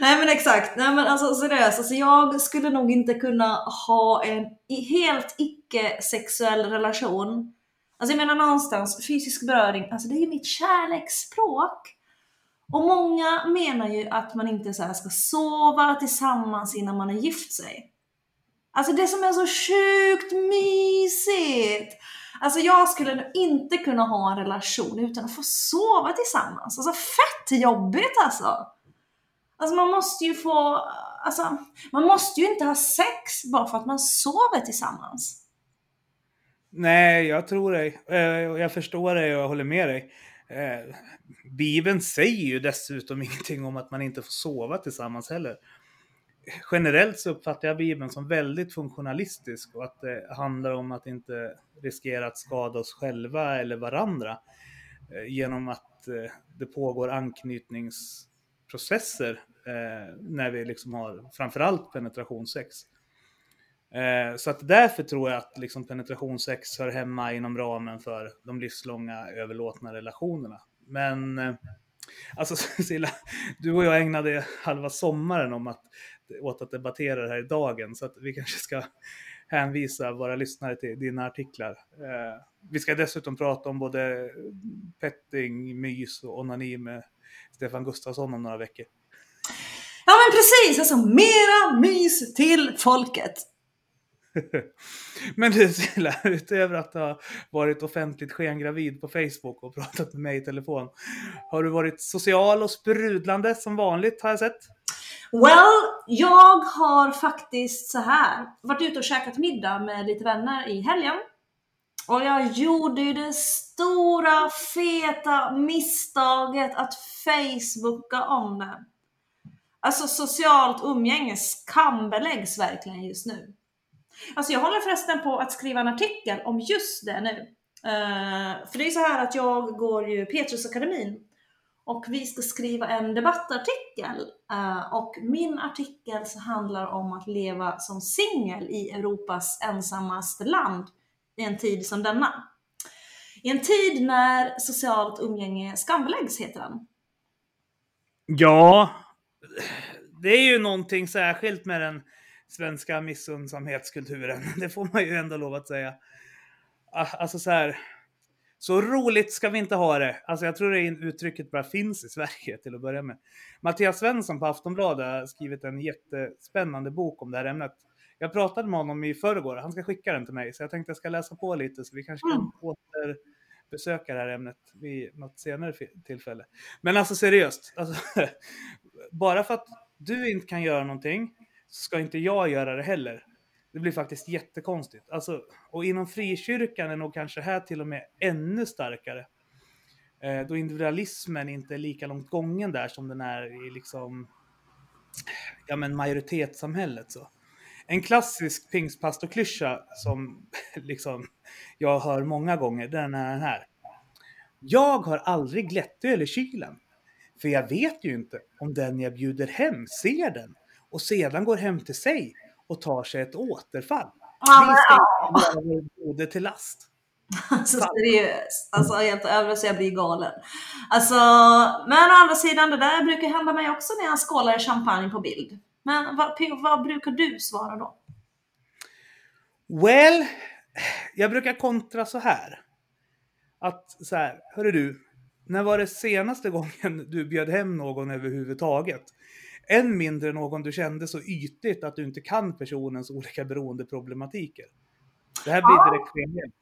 Nej 0.00 0.18
men 0.18 0.28
exakt. 0.28 0.76
Nej 0.76 0.94
men 0.94 1.06
alltså 1.06 1.34
seriöst, 1.34 1.78
alltså, 1.78 1.94
jag 1.94 2.40
skulle 2.40 2.70
nog 2.70 2.90
inte 2.90 3.14
kunna 3.14 3.54
ha 3.86 4.24
en 4.24 4.46
helt 4.88 5.34
icke-sexuell 5.38 6.70
relation. 6.70 7.54
Alltså 7.98 8.16
jag 8.16 8.26
menar 8.26 8.34
någonstans, 8.34 9.06
fysisk 9.06 9.46
beröring, 9.46 9.90
alltså 9.90 10.08
det 10.08 10.14
är 10.14 10.20
ju 10.20 10.28
mitt 10.28 10.46
kärleksspråk. 10.46 11.96
Och 12.72 12.82
många 12.82 13.46
menar 13.46 13.88
ju 13.88 14.08
att 14.08 14.34
man 14.34 14.48
inte 14.48 14.74
så 14.74 14.82
här 14.82 14.94
ska 14.94 15.08
sova 15.08 15.94
tillsammans 15.94 16.76
innan 16.76 16.96
man 16.96 17.08
har 17.08 17.16
gift 17.16 17.52
sig. 17.52 17.92
Alltså 18.72 18.92
det 18.92 19.06
som 19.06 19.24
är 19.24 19.32
så 19.32 19.46
sjukt 19.46 20.32
mysigt! 20.32 21.94
Alltså 22.42 22.60
jag 22.60 22.88
skulle 22.88 23.14
nog 23.14 23.24
inte 23.34 23.76
kunna 23.76 24.02
ha 24.02 24.32
en 24.32 24.38
relation 24.38 24.98
utan 24.98 25.24
att 25.24 25.34
få 25.34 25.42
sova 25.42 26.12
tillsammans. 26.12 26.78
Alltså 26.78 26.92
fett 26.92 27.60
jobbigt 27.60 28.16
alltså! 28.24 28.66
Alltså 29.56 29.76
man 29.76 29.90
måste 29.90 30.24
ju 30.24 30.34
få, 30.34 30.76
alltså 31.24 31.58
man 31.92 32.04
måste 32.04 32.40
ju 32.40 32.52
inte 32.52 32.64
ha 32.64 32.74
sex 32.74 33.44
bara 33.52 33.66
för 33.66 33.78
att 33.78 33.86
man 33.86 33.98
sover 33.98 34.60
tillsammans. 34.60 35.42
Nej, 36.70 37.26
jag 37.26 37.48
tror 37.48 37.72
dig. 37.72 38.00
Eh, 38.08 38.50
och 38.50 38.58
Jag 38.58 38.72
förstår 38.72 39.14
dig 39.14 39.36
och 39.36 39.42
jag 39.42 39.48
håller 39.48 39.64
med 39.64 39.88
dig. 39.88 40.12
Eh, 40.48 40.94
Bibeln 41.50 42.00
säger 42.00 42.46
ju 42.46 42.60
dessutom 42.60 43.22
ingenting 43.22 43.64
om 43.64 43.76
att 43.76 43.90
man 43.90 44.02
inte 44.02 44.22
får 44.22 44.30
sova 44.30 44.78
tillsammans 44.78 45.30
heller. 45.30 45.56
Generellt 46.72 47.18
så 47.18 47.30
uppfattar 47.30 47.68
jag 47.68 47.76
Bibeln 47.76 48.10
som 48.10 48.28
väldigt 48.28 48.74
funktionalistisk 48.74 49.74
och 49.74 49.84
att 49.84 50.00
det 50.00 50.26
handlar 50.36 50.70
om 50.70 50.92
att 50.92 51.06
inte 51.06 51.52
riskera 51.82 52.26
att 52.26 52.38
skada 52.38 52.78
oss 52.78 52.94
själva 52.94 53.60
eller 53.60 53.76
varandra 53.76 54.38
eh, 55.14 55.24
genom 55.28 55.68
att 55.68 56.08
eh, 56.08 56.30
det 56.58 56.66
pågår 56.66 57.08
anknytningsprocesser 57.08 59.40
eh, 59.66 60.14
när 60.20 60.50
vi 60.50 60.64
liksom 60.64 60.94
har 60.94 61.30
framförallt 61.32 61.92
penetrationssex. 61.92 62.76
Så 64.36 64.50
att 64.50 64.68
därför 64.68 65.02
tror 65.02 65.30
jag 65.30 65.38
att 65.38 65.58
liksom 65.58 65.86
penetrationssex 65.86 66.78
hör 66.78 66.90
hemma 66.90 67.32
inom 67.32 67.58
ramen 67.58 68.00
för 68.00 68.30
de 68.44 68.60
livslånga 68.60 69.28
överlåtna 69.28 69.94
relationerna. 69.94 70.60
Men 70.86 71.38
eh, 71.38 71.54
Alltså 72.36 72.56
Cecilia, 72.76 73.10
du 73.58 73.72
och 73.72 73.84
jag 73.84 74.00
ägnade 74.00 74.46
halva 74.62 74.90
sommaren 74.90 75.52
om 75.52 75.66
att, 75.66 75.82
åt 76.42 76.62
att 76.62 76.70
debattera 76.70 77.22
det 77.22 77.28
här 77.28 77.44
i 77.44 77.48
dagen, 77.48 77.94
så 77.94 78.06
att 78.06 78.14
vi 78.20 78.32
kanske 78.32 78.58
ska 78.58 78.82
hänvisa 79.48 80.12
våra 80.12 80.36
lyssnare 80.36 80.76
till 80.76 80.98
dina 80.98 81.26
artiklar. 81.26 81.70
Eh, 81.70 82.40
vi 82.70 82.78
ska 82.78 82.94
dessutom 82.94 83.36
prata 83.36 83.68
om 83.68 83.78
både 83.78 84.30
petting, 85.00 85.80
mys 85.80 86.22
och 86.22 86.38
onani 86.38 86.76
med 86.76 87.02
Stefan 87.52 87.84
Gustafsson 87.84 88.34
om 88.34 88.42
några 88.42 88.56
veckor. 88.56 88.86
Ja 90.06 90.12
men 90.12 90.38
precis, 90.38 90.78
alltså 90.78 90.96
mera 90.96 91.80
mys 91.80 92.34
till 92.34 92.74
folket. 92.78 93.34
Men 95.36 95.52
du 95.52 95.68
Silla, 95.68 96.14
utöver 96.24 96.74
att 96.74 96.94
ha 96.94 97.20
varit 97.50 97.82
offentligt 97.82 98.32
skengravid 98.32 99.00
på 99.00 99.08
Facebook 99.08 99.62
och 99.62 99.74
pratat 99.74 100.12
med 100.12 100.22
mig 100.22 100.36
i 100.36 100.40
telefon, 100.40 100.88
har 101.50 101.62
du 101.62 101.70
varit 101.70 102.00
social 102.00 102.62
och 102.62 102.70
sprudlande 102.70 103.54
som 103.54 103.76
vanligt 103.76 104.22
har 104.22 104.30
jag 104.30 104.38
sett? 104.38 104.58
Well, 105.32 105.92
jag 106.06 106.56
har 106.56 107.10
faktiskt 107.10 107.90
så 107.90 107.98
här 107.98 108.46
varit 108.60 108.82
ute 108.82 108.98
och 108.98 109.04
käkat 109.04 109.38
middag 109.38 109.78
med 109.78 110.06
lite 110.06 110.24
vänner 110.24 110.68
i 110.68 110.80
helgen. 110.80 111.14
Och 112.08 112.24
jag 112.24 112.52
gjorde 112.52 113.00
ju 113.00 113.12
det 113.12 113.32
stora 113.32 114.50
feta 114.74 115.52
misstaget 115.52 116.76
att 116.76 116.94
Facebooka 116.94 118.24
om 118.24 118.58
det. 118.58 118.84
Alltså 119.80 120.08
socialt 120.08 120.82
umgänge 120.84 121.36
skambeläggs 121.36 122.58
verkligen 122.58 123.02
just 123.02 123.26
nu. 123.26 123.54
Alltså 124.34 124.52
jag 124.52 124.60
håller 124.60 124.80
förresten 124.80 125.22
på 125.22 125.38
att 125.38 125.52
skriva 125.52 125.80
en 125.80 125.88
artikel 125.88 126.40
om 126.44 126.60
just 126.60 127.06
det 127.06 127.20
nu. 127.20 127.30
Uh, 127.86 128.70
för 128.70 128.78
det 128.78 128.86
är 128.86 128.90
så 128.90 129.00
här 129.00 129.22
att 129.22 129.34
jag 129.34 129.78
går 129.78 130.08
ju 130.08 130.26
Petrusakademin 130.26 131.20
och 131.84 132.04
vi 132.08 132.26
ska 132.26 132.42
skriva 132.42 132.88
en 132.88 133.14
debattartikel. 133.14 134.20
uh, 134.52 134.94
och 134.94 135.14
min 135.22 135.58
artikel 135.58 136.26
så 136.26 136.38
handlar 136.38 136.86
om 136.86 137.12
att 137.12 137.26
leva 137.26 137.78
som 137.78 138.00
singel 138.00 138.70
i 138.70 138.90
Europas 138.90 139.58
ensammaste 139.62 140.44
land 140.44 140.86
i 141.36 141.42
en 141.42 141.58
tid 141.58 141.86
som 141.86 142.02
denna. 142.02 142.48
I 143.42 143.50
en 143.50 143.60
tid 143.60 144.02
när 144.02 144.58
socialt 144.58 145.20
umgänge 145.20 145.76
skambeläggs 145.76 146.40
heter 146.40 146.60
den. 146.60 146.86
Ja, 148.26 148.90
det 150.22 150.28
är 150.28 150.52
ju 150.52 150.58
någonting 150.58 151.08
särskilt 151.08 151.64
med 151.64 151.80
den 151.80 152.02
svenska 152.52 153.00
missundsamhetskulturen. 153.00 154.40
Det 154.56 154.68
får 154.68 154.88
man 154.92 155.04
ju 155.04 155.16
ändå 155.16 155.36
lov 155.36 155.54
att 155.54 155.68
säga. 155.68 155.94
Ah, 156.92 157.06
Alltså 157.06 157.38
så 157.38 157.50
här. 157.50 157.78
Så 158.58 158.80
roligt 158.80 159.32
ska 159.32 159.50
vi 159.50 159.58
inte 159.58 159.74
ha 159.74 159.98
det. 159.98 160.16
Alltså 160.26 160.46
jag 160.46 160.56
tror 160.56 160.70
det 160.70 160.80
uttrycket 160.80 161.50
bara 161.50 161.64
finns 161.64 162.04
i 162.04 162.08
Sverige 162.08 162.58
till 162.62 162.74
att 162.74 162.80
börja 162.80 163.02
med. 163.02 163.18
Mattias 163.60 163.98
Svensson 163.98 164.38
på 164.38 164.46
Aftonbladet 164.46 165.06
har 165.06 165.26
skrivit 165.26 165.64
en 165.64 165.80
jättespännande 165.80 166.90
bok 166.90 167.22
om 167.22 167.30
det 167.30 167.38
här 167.38 167.44
ämnet. 167.44 167.72
Jag 168.18 168.32
pratade 168.32 168.68
med 168.68 168.78
honom 168.78 169.04
i 169.04 169.14
förrgår, 169.14 169.56
han 169.56 169.72
ska 169.72 169.82
skicka 169.82 170.12
den 170.12 170.24
till 170.24 170.34
mig, 170.34 170.52
så 170.52 170.62
jag 170.62 170.70
tänkte 170.70 170.90
jag 170.90 170.96
ska 170.96 171.08
läsa 171.08 171.36
på 171.36 171.54
lite 171.54 171.84
så 171.84 171.96
vi 171.96 172.02
kanske 172.02 172.30
kan 172.30 172.52
återbesöka 172.60 174.14
det 174.14 174.20
här 174.20 174.28
ämnet 174.28 174.56
vid 174.74 175.18
något 175.18 175.38
senare 175.38 175.72
tillfälle. 176.04 176.44
Men 176.80 176.96
alltså 176.96 177.14
seriöst, 177.14 177.74
alltså, 177.76 178.02
bara 179.12 179.44
för 179.44 179.54
att 179.54 179.66
du 179.96 180.30
inte 180.30 180.46
kan 180.46 180.62
göra 180.62 180.84
någonting 180.84 181.34
ska 181.72 182.00
inte 182.00 182.18
jag 182.18 182.48
göra 182.48 182.76
det 182.76 182.82
heller. 182.82 183.24
Det 183.72 183.80
blir 183.80 183.92
faktiskt 183.92 184.28
jättekonstigt. 184.28 185.10
Alltså, 185.10 185.42
och 185.70 185.84
inom 185.84 186.06
frikyrkan 186.06 186.90
är 186.90 186.96
nog 186.96 187.14
kanske 187.14 187.40
här 187.40 187.60
till 187.60 187.80
och 187.80 187.86
med 187.86 188.02
ännu 188.20 188.66
starkare. 188.66 189.26
Eh, 190.22 190.46
då 190.46 190.56
individualismen 190.56 191.48
inte 191.48 191.74
är 191.74 191.78
lika 191.78 192.06
långt 192.06 192.30
gången 192.30 192.72
där 192.72 192.88
som 192.88 193.08
den 193.08 193.20
är 193.20 193.66
i 193.66 193.70
liksom, 193.70 194.28
ja 195.66 195.76
men 195.76 195.96
majoritetssamhället 195.96 197.12
så. 197.12 197.30
En 197.86 198.02
klassisk 198.02 198.70
pingstpastorklyscha 198.70 199.84
som 199.94 200.46
liksom 200.74 201.26
jag 201.78 202.00
hör 202.00 202.22
många 202.24 202.56
gånger, 202.56 202.88
den 202.88 203.14
är 203.14 203.32
den 203.32 203.42
här. 203.42 203.66
Jag 204.58 204.98
har 204.98 205.18
aldrig 205.18 205.68
glättöl 205.68 206.22
i 206.22 206.26
kylen. 206.26 206.78
För 207.40 207.48
jag 207.48 207.68
vet 207.68 208.04
ju 208.04 208.14
inte 208.14 208.40
om 208.58 208.74
den 208.74 209.00
jag 209.00 209.14
bjuder 209.14 209.46
hem 209.46 209.86
ser 210.02 210.30
den 210.30 210.54
och 210.92 211.00
sedan 211.00 211.44
går 211.44 211.56
hem 211.56 211.80
till 211.80 211.94
sig 211.94 212.34
och 212.66 212.80
tar 212.80 213.02
sig 213.04 213.22
ett 213.22 213.34
återfall. 213.34 214.10
Ja, 214.40 214.66
Vi 214.68 214.74
ska 214.76 214.94
inte 215.28 215.68
vara 215.68 215.82
broder 215.96 216.26
till 216.26 216.42
last. 216.42 216.88
Alltså 217.50 217.80
seriöst. 217.80 218.68
Alltså 218.72 218.94
helt 218.94 219.24
över 219.24 219.54
så 219.54 219.66
jag 219.66 219.76
blir 219.76 219.90
galen. 219.90 220.32
Alltså, 220.90 221.14
men 221.88 222.10
å 222.10 222.14
andra 222.22 222.34
sidan, 222.34 222.70
det 222.70 222.76
där 222.76 223.04
brukar 223.04 223.28
hända 223.28 223.52
mig 223.52 223.70
också 223.70 223.92
när 224.00 224.04
jag 224.04 224.18
skålar 224.18 224.58
champagne 224.58 225.10
på 225.10 225.20
bild. 225.20 225.58
Men 225.82 226.16
vad, 226.16 226.38
vad 226.62 226.82
brukar 226.82 227.10
du 227.10 227.38
svara 227.38 227.76
då? 227.76 227.96
Well, 229.68 230.26
jag 231.14 231.30
brukar 231.30 231.52
kontra 231.58 232.06
så 232.06 232.18
här. 232.18 232.60
Att 233.60 233.96
så 234.00 234.16
här, 234.16 234.40
hörru 234.54 234.72
du, 234.72 235.00
när 235.46 235.62
var 235.62 235.78
det 235.78 235.86
senaste 235.86 236.50
gången 236.50 237.06
du 237.10 237.24
bjöd 237.24 237.48
hem 237.48 237.76
någon 237.76 238.10
överhuvudtaget? 238.10 239.02
Än 239.72 239.96
mindre 239.98 240.32
någon 240.32 240.62
du 240.62 240.72
kände 240.72 241.08
så 241.08 241.20
ytligt 241.20 241.84
att 241.84 241.96
du 241.96 242.04
inte 242.04 242.20
kan 242.20 242.58
personens 242.58 243.10
olika 243.10 243.44
beroendeproblematiker. 243.44 244.64
Det 245.44 245.50
här 245.50 245.62
blir 245.62 245.90
direkt 245.90 246.08
skenhelt. 246.08 246.54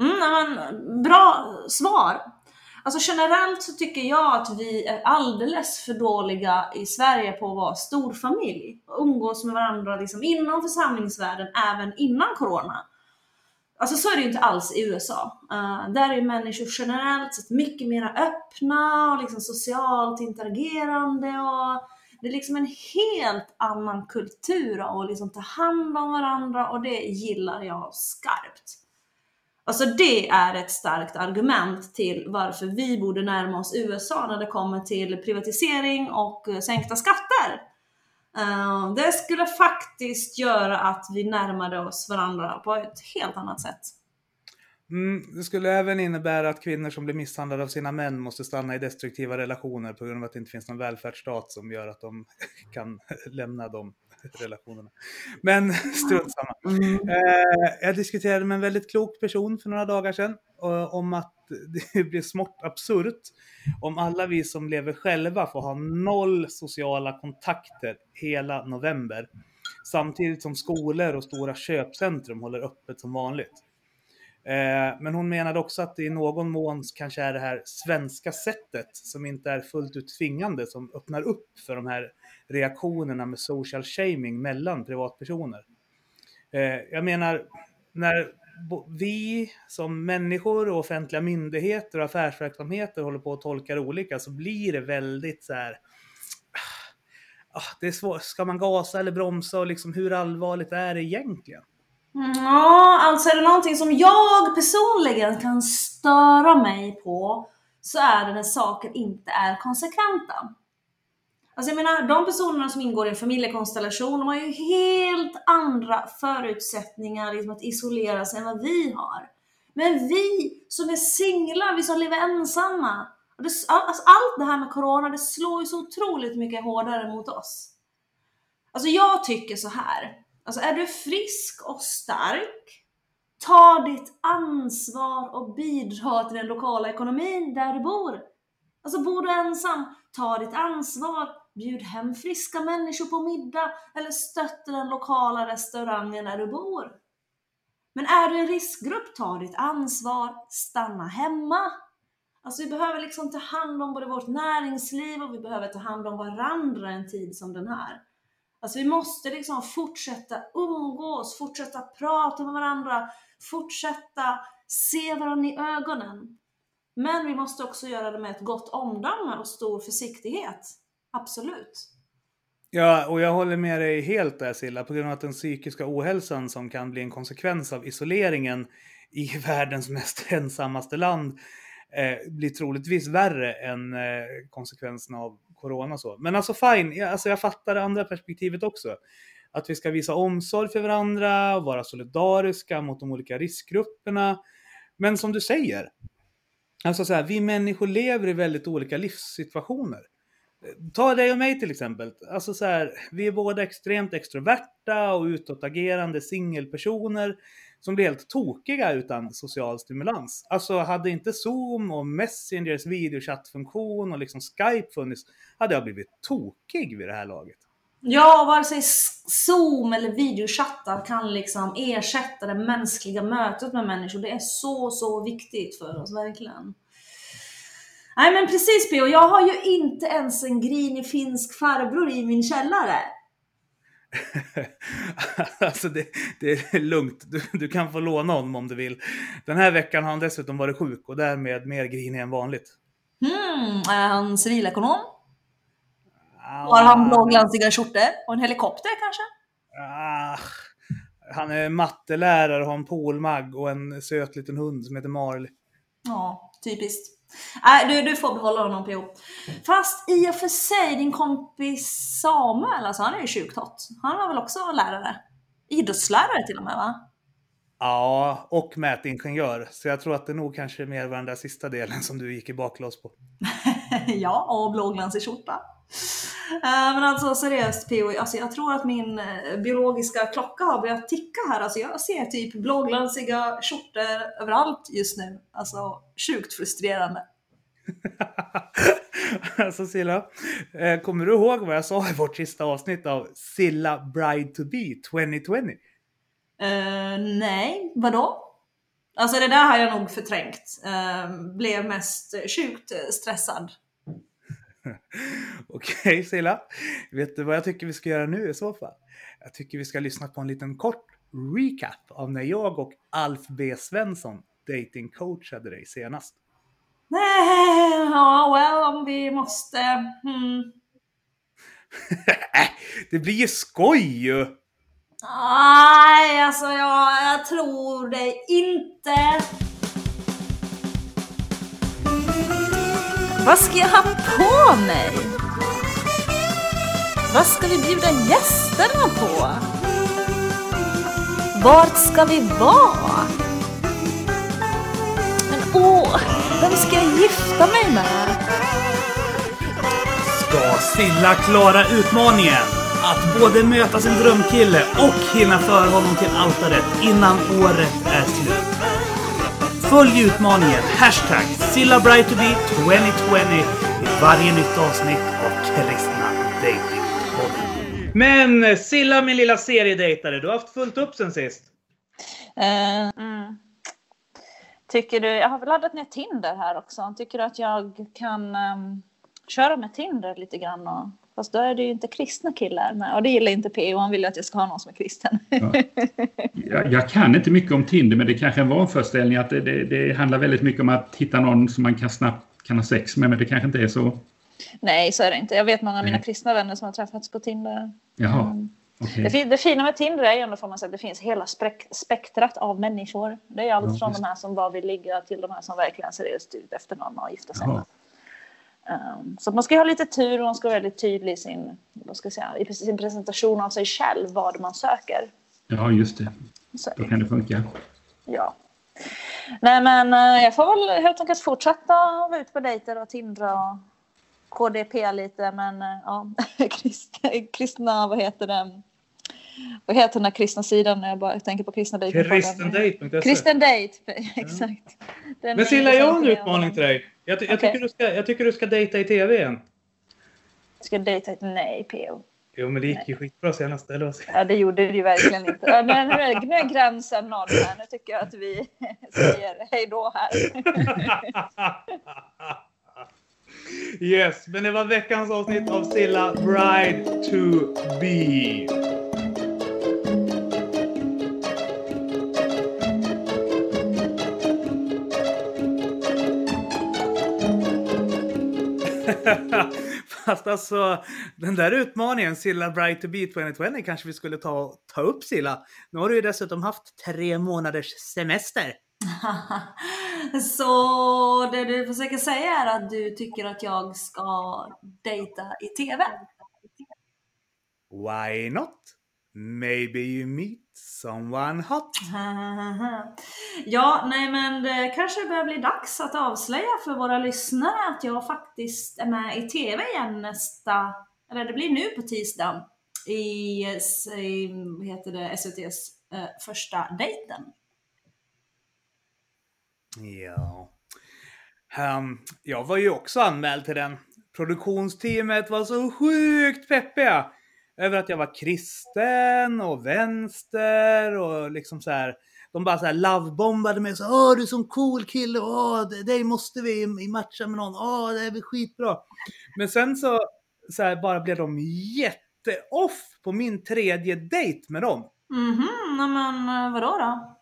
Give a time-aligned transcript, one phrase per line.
[0.00, 2.22] Mm, bra svar.
[2.84, 7.56] Alltså generellt så tycker jag att vi är alldeles för dåliga i Sverige på att
[7.56, 8.80] vara storfamilj.
[8.86, 12.86] Och umgås med varandra liksom inom församlingsvärlden även innan corona.
[13.78, 15.40] Alltså så är det ju inte alls i USA.
[15.52, 21.95] Eh, där är människor generellt sett mycket mer öppna och liksom socialt interagerande och
[22.26, 26.82] det är liksom en helt annan kultur av att liksom ta hand om varandra och
[26.82, 28.78] det gillar jag skarpt.
[29.64, 34.46] Alltså det är ett starkt argument till varför vi borde närma oss USA när det
[34.46, 37.62] kommer till privatisering och eh, sänkta skatter.
[38.38, 43.80] Eh, det skulle faktiskt göra att vi närmade oss varandra på ett helt annat sätt.
[44.90, 48.74] Mm, det skulle även innebära att kvinnor som blir misshandlade av sina män måste stanna
[48.74, 52.00] i destruktiva relationer på grund av att det inte finns någon välfärdsstat som gör att
[52.00, 52.26] de
[52.72, 53.94] kan lämna de
[54.40, 54.90] relationerna.
[55.42, 55.72] Men
[56.06, 56.76] strunt samma.
[56.94, 61.32] Eh, jag diskuterade med en väldigt klok person för några dagar sedan eh, om att
[61.94, 63.20] det blir smått absurt
[63.80, 69.28] om alla vi som lever själva får ha noll sociala kontakter hela november
[69.84, 73.65] samtidigt som skolor och stora köpcentrum håller öppet som vanligt.
[74.46, 78.32] Eh, Men hon menade också att det i någon mån kanske är det här svenska
[78.32, 82.12] sättet som inte är fullt ut tvingande som öppnar upp för de här
[82.48, 85.64] reaktionerna med social shaming mellan privatpersoner.
[86.52, 86.60] Eh,
[86.92, 87.46] Jag menar,
[87.92, 88.32] när
[88.98, 94.30] vi som människor och offentliga myndigheter och affärsverksamheter håller på att tolka det olika så
[94.30, 95.72] blir det väldigt så här
[96.52, 98.22] ah, ah, det är svårt.
[98.22, 101.62] Ska man gasa eller bromsa och liksom hur allvarligt är det egentligen?
[102.18, 107.48] Ja, alltså är det någonting som jag personligen kan störa mig på
[107.80, 110.54] så är det när saker inte är konsekventa.
[111.54, 116.06] Alltså jag menar, de personerna som ingår i en familjekonstellation, de har ju helt andra
[116.20, 119.28] förutsättningar liksom att isolera sig än vad vi har.
[119.74, 123.06] Men vi som är singlar, vi som lever ensamma,
[123.38, 127.28] det, alltså, allt det här med corona, det slår ju så otroligt mycket hårdare mot
[127.28, 127.72] oss.
[128.72, 130.25] Alltså jag tycker så här.
[130.46, 132.84] Alltså är du frisk och stark,
[133.46, 138.22] ta ditt ansvar och bidra till den lokala ekonomin där du bor.
[138.82, 139.84] Alltså bor du ensam,
[140.16, 146.38] ta ditt ansvar, bjud hem friska människor på middag eller stötta den lokala restaurangen där
[146.38, 146.92] du bor.
[147.94, 151.72] Men är du en riskgrupp, ta ditt ansvar, stanna hemma.
[152.42, 156.06] Alltså vi behöver liksom ta hand om både vårt näringsliv och vi behöver ta hand
[156.06, 158.02] om varandra en tid som den här.
[158.60, 163.08] Alltså vi måste liksom fortsätta umgås, fortsätta prata med varandra,
[163.50, 166.38] fortsätta se varandra i ögonen.
[166.96, 170.60] Men vi måste också göra det med ett gott omdöme och stor försiktighet.
[171.10, 171.96] Absolut.
[172.70, 175.84] Ja, och jag håller med dig helt där Silla, på grund av att den psykiska
[175.86, 178.66] ohälsan som kan bli en konsekvens av isoleringen
[179.10, 181.38] i världens mest ensammaste land
[181.92, 185.94] eh, blir troligtvis värre än eh, konsekvenserna av corona.
[185.94, 186.16] och Så.
[186.18, 188.96] Men alltså fine, jag, alltså, jag fattar det andra perspektivet också.
[189.52, 194.40] Att vi ska visa omsorg för varandra, och vara solidariska mot de olika riskgrupperna.
[194.96, 195.88] Men som du säger,
[196.84, 200.00] alltså så här, vi människor lever i väldigt olika livssituationer.
[200.94, 202.12] Ta dig och mig till exempel.
[202.30, 207.36] Alltså så här, vi är båda extremt extroverta och utåtagerande singelpersoner
[207.86, 210.46] som blir helt tokiga utan social stimulans.
[210.50, 215.22] Alltså hade inte Zoom och Messengers videochattfunktion och liksom Skype funnits
[215.58, 217.56] hade jag blivit tokig vid det här laget.
[218.00, 218.80] Ja, vare sig
[219.26, 224.18] Zoom eller videochattar kan liksom ersätta det mänskliga mötet med människor.
[224.18, 226.74] Det är så, så viktigt för oss, verkligen.
[228.16, 229.06] Nej men precis P.O.
[229.06, 232.98] jag har ju inte ens en grinig finsk farbror i min källare.
[235.60, 236.06] alltså det,
[236.40, 239.00] det, är lugnt, du, du, kan få låna honom om du vill.
[239.46, 242.74] Den här veckan har han dessutom varit sjuk och därmed mer grinig än vanligt.
[243.20, 244.98] Hmm, är han civilekonom?
[246.38, 249.22] Har han blåglansiga skjortor och en helikopter kanske?
[249.80, 250.38] Ah,
[251.34, 255.50] han är mattelärare och har en polmagg och en söt liten hund som heter Marley.
[256.02, 257.15] Ja, typiskt.
[257.64, 259.04] Nej, du, du får behålla honom PO.
[259.66, 263.88] Fast i och för sig, din kompis Samuel, alltså han är ju tjuvtott.
[264.02, 265.16] Han var väl också lärare?
[265.68, 266.94] Idrottslärare till och med va?
[267.78, 269.68] Ja, och mätingenjör.
[269.70, 272.34] Så jag tror att det nog kanske mer var den där sista delen som du
[272.34, 273.10] gick i baklås på.
[274.06, 275.60] ja, och blåglansig skjorta.
[276.52, 281.08] Uh, men alltså seriöst PO, alltså, jag tror att min uh, biologiska klocka har börjat
[281.08, 281.60] ticka här.
[281.60, 285.40] Alltså, jag ser typ blåglansiga skjortor överallt just nu.
[285.52, 285.76] Alltså
[286.26, 287.22] sjukt frustrerande.
[289.58, 293.98] alltså Silla, uh, kommer du ihåg vad jag sa i vårt sista avsnitt av Silla
[293.98, 295.70] Bride to be 2020?
[297.18, 298.42] nej, vadå?
[299.16, 300.82] Alltså det där har jag nog förträngt.
[301.56, 303.70] blev mest sjukt stressad
[305.68, 306.60] Okej okay, Silla,
[307.10, 308.94] vet du vad jag tycker vi ska göra nu i så fall?
[309.40, 311.06] Jag tycker vi ska lyssna på en liten kort
[311.56, 316.34] recap av när jag och Alf B Svensson datingcoachade dig senast.
[317.08, 319.78] Nej, ja, well, om vi måste...
[320.22, 320.72] Hmm.
[323.10, 324.46] det blir ju skoj ju!
[325.22, 329.44] Nej, alltså jag, jag tror det inte.
[333.46, 334.02] Vad ska jag ha
[334.38, 335.18] på mig?
[337.34, 339.48] Vad ska vi bjuda gästerna på?
[341.64, 343.26] Vart ska vi vara?
[345.50, 346.20] Men åh,
[346.60, 348.36] vem ska jag gifta mig med?
[350.38, 352.62] Ska Silla klara utmaningen?
[353.02, 359.05] Att både möta sin drömkille och hinna föra honom till altaret innan året är slut.
[359.90, 363.36] Följ utmaningen hashtag SillaBrightToBe 2020
[364.02, 366.28] i varje nytt avsnitt av Kristna
[366.62, 368.10] Datingpodden.
[368.14, 371.64] Men Silla min lilla seriedejtare, du har haft fullt upp sen sist.
[372.58, 373.58] Uh, mm.
[374.88, 377.14] Tycker du, jag har väl laddat ner Tinder här också.
[377.16, 379.02] Tycker du att jag kan um,
[379.48, 383.14] köra med Tinder lite grann och Fast då är det ju inte kristna killar med.
[383.14, 383.98] Och det gillar inte P.O.
[383.98, 385.38] Han vill ju att jag ska ha någon som är kristen.
[385.48, 385.72] Ja.
[386.52, 389.60] Jag, jag, kan inte mycket om Tinder men det kanske är en vanföreställning att det,
[389.60, 392.84] det, det, handlar väldigt mycket om att hitta någon som man kan snabbt kan ha
[392.84, 394.18] sex med men det kanske inte är så.
[394.80, 395.54] Nej, så är det inte.
[395.54, 397.92] Jag vet många av mina kristna vänner som har träffats på Tinder.
[398.16, 398.40] Jaha.
[398.40, 398.68] Mm.
[399.00, 399.44] Okay.
[399.44, 401.46] Det, fina med Tinder är ju ändå får man säga att det finns hela
[401.90, 403.38] spektrat av människor.
[403.46, 404.22] Det är allt ja, från just.
[404.22, 407.18] de här som bara vill ligga till de här som verkligen seriöst ut efter någon
[407.18, 407.82] och gifta sig med.
[408.88, 411.76] Um, så man ska ha lite tur och man ska vara väldigt tydlig i sin,
[411.92, 415.30] vad ska jag säga, i sin presentation av sig själv, vad man söker.
[415.66, 416.32] Ja, just det.
[416.78, 416.90] Så.
[416.96, 417.62] Då kan det funka.
[418.24, 418.54] Ja.
[419.60, 421.94] Nej men eh, jag får väl helt enkelt fortsätta
[422.30, 423.76] vara ute på dejter och Tindra och
[424.48, 426.30] KDP lite men eh, ja,
[426.70, 428.82] kristna, kristna, vad heter det?
[429.86, 432.24] Vad heter den här kristna sidan när jag bara tänker på kristna dejter?
[432.24, 433.20] Kristendate.se.
[433.20, 433.92] Kristen date,
[434.36, 434.96] exakt.
[435.40, 437.04] Den Men Silla, jag har en utmaning till dig.
[437.28, 439.60] Jag, jag, tycker du ska, jag tycker du ska dejta i tv igen.
[440.80, 441.36] Ska jag dejta?
[441.40, 442.22] Nej, PO.
[442.56, 443.90] Jo, men det gick ju skitbra senast.
[443.90, 445.66] Eller vad Ja, det gjorde det ju verkligen inte.
[445.66, 447.76] Ja, nu, nu, nu är gränsen nådd här.
[447.78, 448.54] Nu tycker jag att vi
[449.12, 450.30] säger hej då här.
[454.00, 458.66] Yes, men det var veckans avsnitt av Silla Bride to be.
[470.08, 471.04] Fast alltså,
[471.36, 475.62] den där utmaningen, Silla Bride to be 2020, kanske vi skulle ta, ta upp Silla.
[475.92, 478.72] Nu har du ju dessutom haft tre månaders semester.
[480.42, 484.66] Så det du försöker säga är att du tycker att jag ska
[485.04, 486.04] dejta i TV?
[487.90, 488.80] Why not?
[489.34, 491.90] Maybe you meet someone hot.
[493.66, 498.26] Ja, nej men det kanske börjar bli dags att avslöja för våra lyssnare att jag
[498.26, 500.94] faktiskt är med i TV igen nästa,
[501.32, 502.68] eller det blir nu på tisdag
[503.06, 503.62] i,
[504.16, 505.76] i vad heter det, SVT's
[506.12, 507.42] eh, första dejten.
[509.98, 510.72] Ja.
[511.76, 513.96] Ehm, jag var ju också anmäld till den.
[514.36, 517.32] Produktionsteamet var så sjukt peppiga
[517.76, 522.16] över att jag var kristen och vänster och liksom så här.
[522.52, 523.96] De bara så här lovebombade mig.
[523.96, 525.38] Så, Åh, du är sån cool kille.
[525.38, 527.74] Åh, dig måste vi matcha med någon.
[527.74, 528.98] Åh, det är väl skitbra.
[529.56, 530.20] Men sen så,
[530.70, 531.58] så här, bara blev de
[531.98, 535.10] jätteoff på min tredje dejt med dem.
[535.30, 535.68] Mhm,
[535.98, 537.38] nej men eh, vadå då?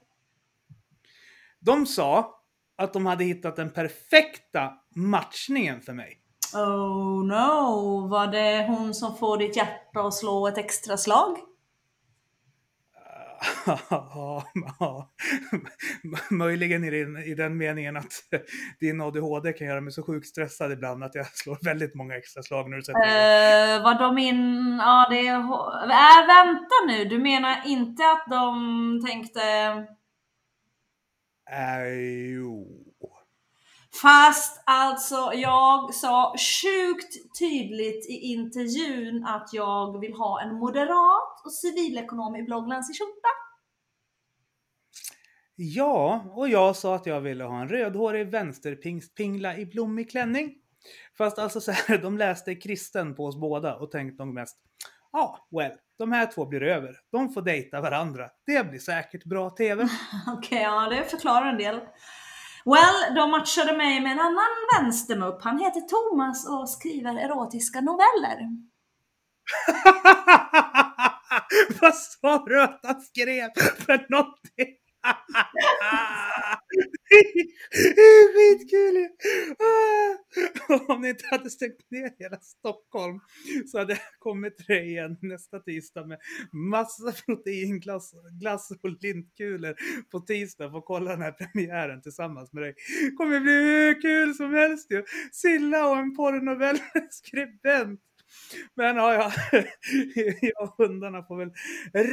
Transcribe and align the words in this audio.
De 1.61 1.87
sa 1.87 2.41
att 2.77 2.93
de 2.93 3.07
hade 3.07 3.25
hittat 3.25 3.57
den 3.57 3.71
perfekta 3.71 4.73
matchningen 4.95 5.81
för 5.81 5.93
mig. 5.93 6.24
Oh 6.55 7.25
no, 7.25 8.09
var 8.09 8.27
det 8.27 8.67
hon 8.69 8.95
som 8.95 9.17
får 9.17 9.39
ditt 9.39 9.57
hjärta 9.57 10.01
att 10.01 10.15
slå 10.15 10.49
ett 10.49 10.59
extra 10.59 10.97
slag? 10.97 11.39
Ja, 13.91 14.45
ja. 14.79 15.11
möjligen 16.31 16.85
i 16.85 16.91
den, 16.91 17.17
i 17.17 17.35
den 17.35 17.57
meningen 17.57 17.97
att 17.97 18.13
din 18.81 19.01
ADHD 19.01 19.53
kan 19.53 19.67
göra 19.67 19.81
mig 19.81 19.93
så 19.93 20.03
sjukt 20.03 20.27
stressad 20.27 20.73
ibland 20.73 21.05
att 21.05 21.15
jag 21.15 21.27
slår 21.27 21.59
väldigt 21.65 21.95
många 21.95 22.17
extra 22.17 22.43
slag 22.43 22.71
när 22.71 22.77
du 22.77 22.83
sätter 22.83 23.01
igång. 23.01 23.79
Uh, 23.79 23.85
var 23.85 23.99
de 23.99 24.19
in... 24.19 24.77
Ja, 24.81 25.07
det 25.11 25.27
är... 25.27 25.35
Äh, 25.35 26.27
vänta 26.27 26.75
nu, 26.87 27.05
du 27.05 27.19
menar 27.19 27.63
inte 27.67 28.03
att 28.03 28.27
de 28.31 29.07
tänkte... 29.07 29.41
Äh, 31.51 31.89
jo. 32.35 32.94
Fast 34.03 34.63
alltså, 34.67 35.31
jag 35.35 35.95
sa 35.95 36.35
sjukt 36.39 37.39
tydligt 37.39 38.11
i 38.11 38.13
intervjun 38.13 39.25
att 39.25 39.49
jag 39.53 40.01
vill 40.01 40.13
ha 40.13 40.43
en 40.43 40.55
moderat 40.55 41.45
och 41.45 41.53
civilekonom 41.53 42.37
i 42.37 42.43
blogglänsig 42.43 42.97
skjorta. 42.99 43.29
Ja, 45.57 46.25
och 46.31 46.49
jag 46.49 46.77
sa 46.77 46.95
att 46.95 47.07
jag 47.07 47.21
ville 47.21 47.45
ha 47.45 47.61
en 47.61 47.69
rödhårig 47.69 48.31
vänsterpingla 48.31 49.57
i 49.57 49.67
blommig 49.67 50.11
klänning. 50.11 50.55
Fast 51.19 51.39
alltså 51.39 51.61
så 51.61 51.73
här, 51.73 51.99
de 51.99 52.19
läste 52.19 52.55
kristen 52.55 53.15
på 53.15 53.25
oss 53.25 53.37
båda 53.37 53.77
och 53.77 53.91
tänkte 53.91 54.25
nog 54.25 54.35
mest 54.35 54.59
Ja, 55.13 55.49
well, 55.51 55.73
de 55.99 56.13
här 56.13 56.27
två 56.27 56.47
blir 56.47 56.63
över. 56.63 56.97
De 57.13 57.33
får 57.33 57.43
dejta 57.43 57.81
varandra. 57.81 58.31
Det 58.47 58.71
blir 58.71 58.79
säkert 58.79 59.25
bra 59.25 59.51
TV. 59.51 59.89
Okej, 60.27 60.63
ja 60.63 60.89
det 60.91 61.05
förklarar 61.05 61.47
en 61.47 61.59
del. 61.59 61.81
Well, 62.65 63.15
de 63.15 63.31
matchade 63.31 63.77
mig 63.77 64.01
med 64.01 64.13
en 64.13 64.21
annan 64.21 64.53
vänstermupp. 64.75 65.43
Han 65.43 65.59
heter 65.59 65.81
Thomas 65.81 66.49
och 66.49 66.71
skriver 66.71 67.17
erotiska 67.17 67.81
noveller. 67.81 68.39
Vad 71.81 71.95
sa 71.95 72.45
du 72.47 72.63
att 72.63 72.81
han 72.83 73.01
skrev 73.01 73.51
för 73.87 74.07
någonting? 74.11 74.77
Det 77.11 78.01
är 78.01 78.33
skitkul 78.35 78.97
ju! 78.97 79.09
Ah! 79.59 80.95
Om 80.95 81.01
ni 81.01 81.09
inte 81.09 81.25
hade 81.31 81.51
stängt 81.51 81.91
ner 81.91 82.13
hela 82.19 82.37
Stockholm 82.37 83.21
så 83.67 83.79
hade 83.79 83.93
jag 83.93 84.01
kommit 84.19 84.57
till 84.57 84.67
dig 84.67 84.89
igen 84.89 85.17
nästa 85.23 85.61
tisdag 85.61 86.07
med 86.07 86.19
massa 86.53 87.13
proteinglass 87.27 88.15
glass 88.41 88.71
och 88.83 88.91
lintkulor 89.01 89.75
på 90.11 90.21
tisdag 90.21 90.71
för 90.71 90.79
att 90.79 90.85
kolla 90.85 91.11
den 91.11 91.23
här 91.23 91.33
premiären 91.33 92.03
tillsammans 92.03 92.53
med 92.53 92.63
dig. 92.63 92.75
kommer 93.17 93.41
bli 93.41 93.53
hur 93.53 94.03
kul 94.03 94.35
som 94.35 94.55
helst 94.55 94.91
ju! 94.91 95.05
Silla 95.33 95.91
och 95.91 95.97
en 95.97 96.15
porrnovellskribent. 96.15 98.01
Men 98.75 98.97
ja, 98.97 99.15
ja. 99.15 99.33
jag 100.41 100.63
och 100.63 100.75
hundarna 100.79 101.23
får 101.23 101.37
väl 101.37 101.51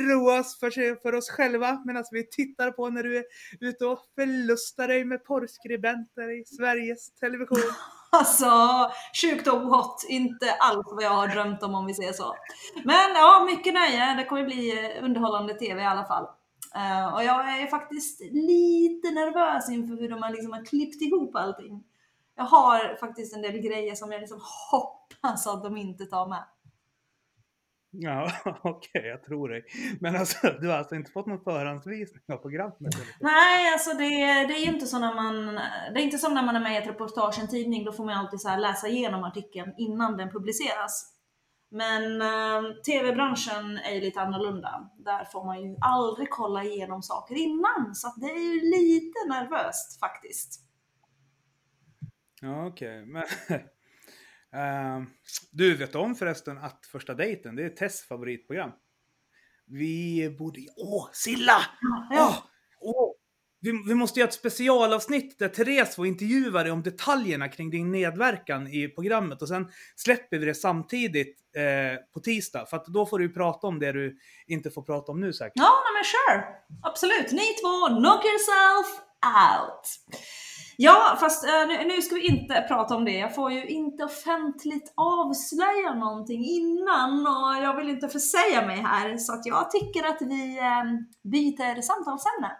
roa 0.09 0.43
för, 0.59 0.71
sig, 0.71 1.01
för 1.01 1.15
oss 1.15 1.29
själva 1.29 1.81
medan 1.85 2.03
vi 2.11 2.29
tittar 2.29 2.71
på 2.71 2.89
när 2.89 3.03
du 3.03 3.17
är 3.17 3.23
ute 3.59 3.85
och 3.85 3.99
förlustar 4.15 4.87
dig 4.87 5.05
med 5.05 5.25
porrskribenter 5.25 6.41
i 6.41 6.45
Sveriges 6.45 7.15
Television. 7.15 7.57
Alltså, 8.13 8.51
sjukt 9.21 9.47
och 9.47 9.59
hot. 9.59 10.05
Inte 10.09 10.51
alls 10.59 10.87
vad 10.91 11.03
jag 11.03 11.09
har 11.09 11.27
drömt 11.27 11.63
om 11.63 11.75
om 11.75 11.85
vi 11.85 11.93
säger 11.93 12.13
så. 12.13 12.35
Men 12.85 13.15
ja, 13.15 13.45
mycket 13.45 13.73
nöje. 13.73 14.15
Det 14.15 14.25
kommer 14.25 14.45
bli 14.45 14.85
eh, 14.85 15.03
underhållande 15.03 15.53
TV 15.53 15.81
i 15.81 15.85
alla 15.85 16.05
fall. 16.05 16.27
Uh, 16.75 17.13
och 17.13 17.23
jag 17.23 17.61
är 17.61 17.67
faktiskt 17.67 18.21
lite 18.31 19.11
nervös 19.11 19.69
inför 19.69 19.95
hur 19.95 20.09
de 20.09 20.23
har, 20.23 20.29
liksom 20.29 20.53
har 20.53 20.65
klippt 20.65 21.01
ihop 21.01 21.35
allting. 21.35 21.83
Jag 22.35 22.43
har 22.43 22.97
faktiskt 22.99 23.35
en 23.35 23.41
del 23.41 23.57
grejer 23.57 23.95
som 23.95 24.11
jag 24.11 24.19
liksom 24.21 24.39
hoppas 24.71 25.00
att 25.49 25.63
de 25.63 25.77
inte 25.77 26.05
tar 26.05 26.27
med. 26.27 26.43
Ja, 27.91 28.31
okej, 28.63 29.01
jag 29.05 29.23
tror 29.23 29.49
dig. 29.49 29.65
Men 29.99 30.15
alltså, 30.15 30.37
du 30.61 30.67
har 30.67 30.77
alltså 30.77 30.95
inte 30.95 31.11
fått 31.11 31.25
någon 31.25 31.43
förhandsvisning 31.43 32.23
av 32.33 32.37
programmet? 32.37 32.93
Nej, 33.19 33.73
alltså 33.73 33.93
det, 33.93 34.15
det 34.47 34.53
är 34.53 34.65
ju 34.65 34.73
inte 34.73 34.87
så 34.87 34.99
när 34.99 35.15
man, 35.15 35.55
det 35.93 35.99
är 35.99 36.03
inte 36.03 36.17
som 36.17 36.33
när 36.33 36.45
man 36.45 36.55
är 36.55 36.59
med 36.59 36.73
i 36.73 36.77
ett 36.77 36.87
reportage 36.87 37.37
i 37.37 37.41
en 37.41 37.47
tidning, 37.47 37.85
då 37.85 37.91
får 37.91 38.05
man 38.05 38.17
alltid 38.17 38.41
så 38.41 38.55
läsa 38.55 38.87
igenom 38.87 39.23
artikeln 39.23 39.73
innan 39.77 40.17
den 40.17 40.29
publiceras. 40.29 41.17
Men 41.71 42.21
eh, 42.21 42.73
tv-branschen 42.85 43.77
är 43.77 43.91
ju 43.91 44.01
lite 44.01 44.21
annorlunda. 44.21 44.89
Där 44.97 45.25
får 45.25 45.45
man 45.45 45.63
ju 45.63 45.77
aldrig 45.81 46.29
kolla 46.29 46.63
igenom 46.63 47.01
saker 47.01 47.35
innan, 47.35 47.95
så 47.95 48.07
att 48.07 48.15
det 48.17 48.27
är 48.27 48.53
ju 48.53 48.61
lite 48.61 49.19
nervöst 49.27 49.99
faktiskt. 49.99 50.61
Ja, 52.41 52.67
okej. 52.67 53.05
Men... 53.05 53.23
Ehm, 54.53 55.05
du 55.51 55.75
vet 55.75 55.95
om 55.95 56.15
förresten 56.15 56.57
att 56.57 56.85
första 56.85 57.13
dejten, 57.13 57.55
det 57.55 57.63
är 57.63 57.69
Tess 57.69 58.01
favoritprogram. 58.01 58.71
Vi 59.65 60.35
borde... 60.39 60.59
Åh, 60.77 61.09
Silla! 61.13 61.61
Åh, 62.11 62.37
åh. 62.79 63.13
Vi, 63.63 63.83
vi 63.87 63.95
måste 63.95 64.19
göra 64.19 64.27
ett 64.27 64.33
specialavsnitt 64.33 65.39
där 65.39 65.47
Therese 65.47 65.95
får 65.95 66.07
intervjua 66.07 66.63
dig 66.63 66.71
om 66.71 66.83
detaljerna 66.83 67.47
kring 67.47 67.69
din 67.69 67.91
medverkan 67.91 68.67
i 68.67 68.87
programmet 68.87 69.41
och 69.41 69.47
sen 69.47 69.71
släpper 69.95 70.37
vi 70.37 70.45
det 70.45 70.55
samtidigt 70.55 71.37
eh, 71.55 72.03
på 72.13 72.19
tisdag. 72.19 72.65
För 72.65 72.77
att 72.77 72.85
då 72.85 73.05
får 73.05 73.19
du 73.19 73.29
prata 73.29 73.67
om 73.67 73.79
det 73.79 73.91
du 73.91 74.17
inte 74.47 74.71
får 74.71 74.81
prata 74.81 75.11
om 75.11 75.19
nu 75.19 75.33
säkert. 75.33 75.53
Ja, 75.55 75.71
men 75.93 76.03
sure! 76.03 76.45
Absolut! 76.83 77.31
Ni 77.31 77.53
två, 77.61 77.87
knock 77.87 78.25
yourself 78.25 79.01
out. 79.23 80.15
Ja, 80.83 81.17
fast 81.19 81.43
eh, 81.43 81.67
nu, 81.87 82.01
ska 82.01 82.15
vi 82.15 82.27
inte 82.27 82.65
prata 82.67 82.95
om 82.95 83.05
det. 83.05 83.11
Jag 83.11 83.35
får 83.35 83.51
ju 83.51 83.67
inte 83.67 84.03
offentligt 84.03 84.93
avslöja 84.95 85.93
någonting 85.93 86.45
innan 86.45 87.27
och 87.27 87.63
jag 87.63 87.77
vill 87.77 87.89
inte 87.89 88.09
försäga 88.09 88.65
mig 88.67 88.77
här. 88.81 89.17
Så 89.17 89.33
att 89.33 89.45
jag 89.45 89.71
tycker 89.71 90.03
att 90.09 90.21
vi 90.21 90.57
eh, 90.57 90.83
byter 91.31 91.81
samtalsämne. 91.81 92.51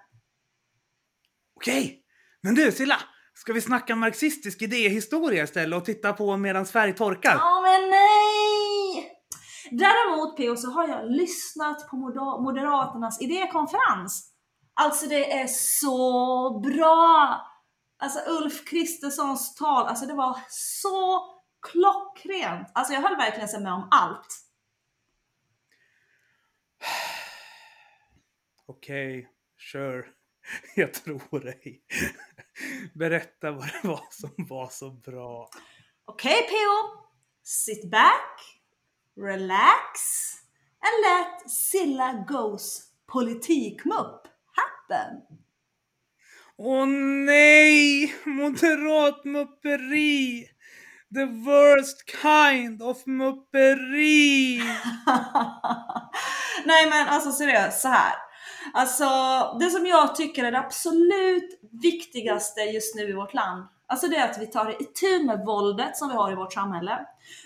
Okej, 1.55 2.03
men 2.41 2.55
du 2.55 2.71
Silla! 2.71 2.97
Ska 3.33 3.53
vi 3.53 3.61
snacka 3.61 3.95
marxistisk 3.95 4.61
idéhistoria 4.61 5.43
istället 5.43 5.77
och 5.77 5.85
titta 5.85 6.13
på 6.13 6.37
medan 6.37 6.65
färg 6.65 6.95
torkar? 6.95 7.35
Ja, 7.39 7.61
men 7.61 7.89
nej! 7.89 9.11
Däremot 9.71 10.37
PO 10.37 10.55
så 10.55 10.71
har 10.71 10.87
jag 10.87 11.11
lyssnat 11.11 11.89
på 11.89 11.95
Moder- 11.95 12.43
Moderaternas 12.43 13.21
idékonferens. 13.21 14.31
Alltså 14.73 15.07
det 15.07 15.31
är 15.33 15.47
så 15.47 16.59
bra! 16.59 17.39
Alltså 18.01 18.19
Ulf 18.27 18.65
Kristerssons 18.65 19.55
tal, 19.55 19.87
alltså 19.87 20.05
det 20.05 20.13
var 20.13 20.39
så 20.49 21.25
klockrent. 21.61 22.71
Alltså 22.73 22.93
jag 22.93 23.01
höll 23.01 23.15
verkligen 23.15 23.63
med 23.63 23.73
om 23.73 23.87
allt. 23.91 24.27
Okej, 28.65 29.29
sure. 29.71 30.05
Jag 30.75 30.93
tror 30.93 31.39
dig. 31.39 31.81
Berätta 32.93 33.51
vad 33.51 33.67
det 33.67 33.87
var 33.87 34.07
som 34.09 34.31
var 34.37 34.67
så 34.67 34.89
bra. 34.91 35.49
Okej 36.05 36.41
PO, 36.41 37.05
sit 37.43 37.91
back, 37.91 38.61
relax 39.15 39.91
and 40.79 41.01
let 41.05 41.51
Silla 41.51 42.25
Goes 42.27 42.91
politikmupp 43.11 44.27
happen. 44.51 45.40
Åh 46.63 46.85
nej! 47.25 48.15
moderatmupperi! 48.25 50.45
The 51.13 51.25
worst 51.25 52.03
kind 52.21 52.81
of 52.81 53.05
mupperi! 53.05 54.57
Nej 56.65 56.89
men 56.89 57.07
alltså 57.07 57.31
seriöst, 57.31 57.81
så 57.81 57.87
här. 57.87 58.13
Alltså 58.73 59.05
det 59.59 59.69
som 59.69 59.85
jag 59.85 60.15
tycker 60.15 60.43
är 60.43 60.51
det 60.51 60.59
absolut 60.59 61.59
viktigaste 61.81 62.61
just 62.61 62.95
nu 62.95 63.09
i 63.09 63.13
vårt 63.13 63.33
land, 63.33 63.67
alltså 63.87 64.07
det 64.07 64.15
är 64.15 64.29
att 64.29 64.41
vi 64.41 64.47
tar 64.47 64.81
itu 64.81 65.25
med 65.25 65.45
våldet 65.45 65.97
som 65.97 66.09
vi 66.09 66.15
har 66.15 66.31
i 66.31 66.35
vårt 66.35 66.53
samhälle. 66.53 66.99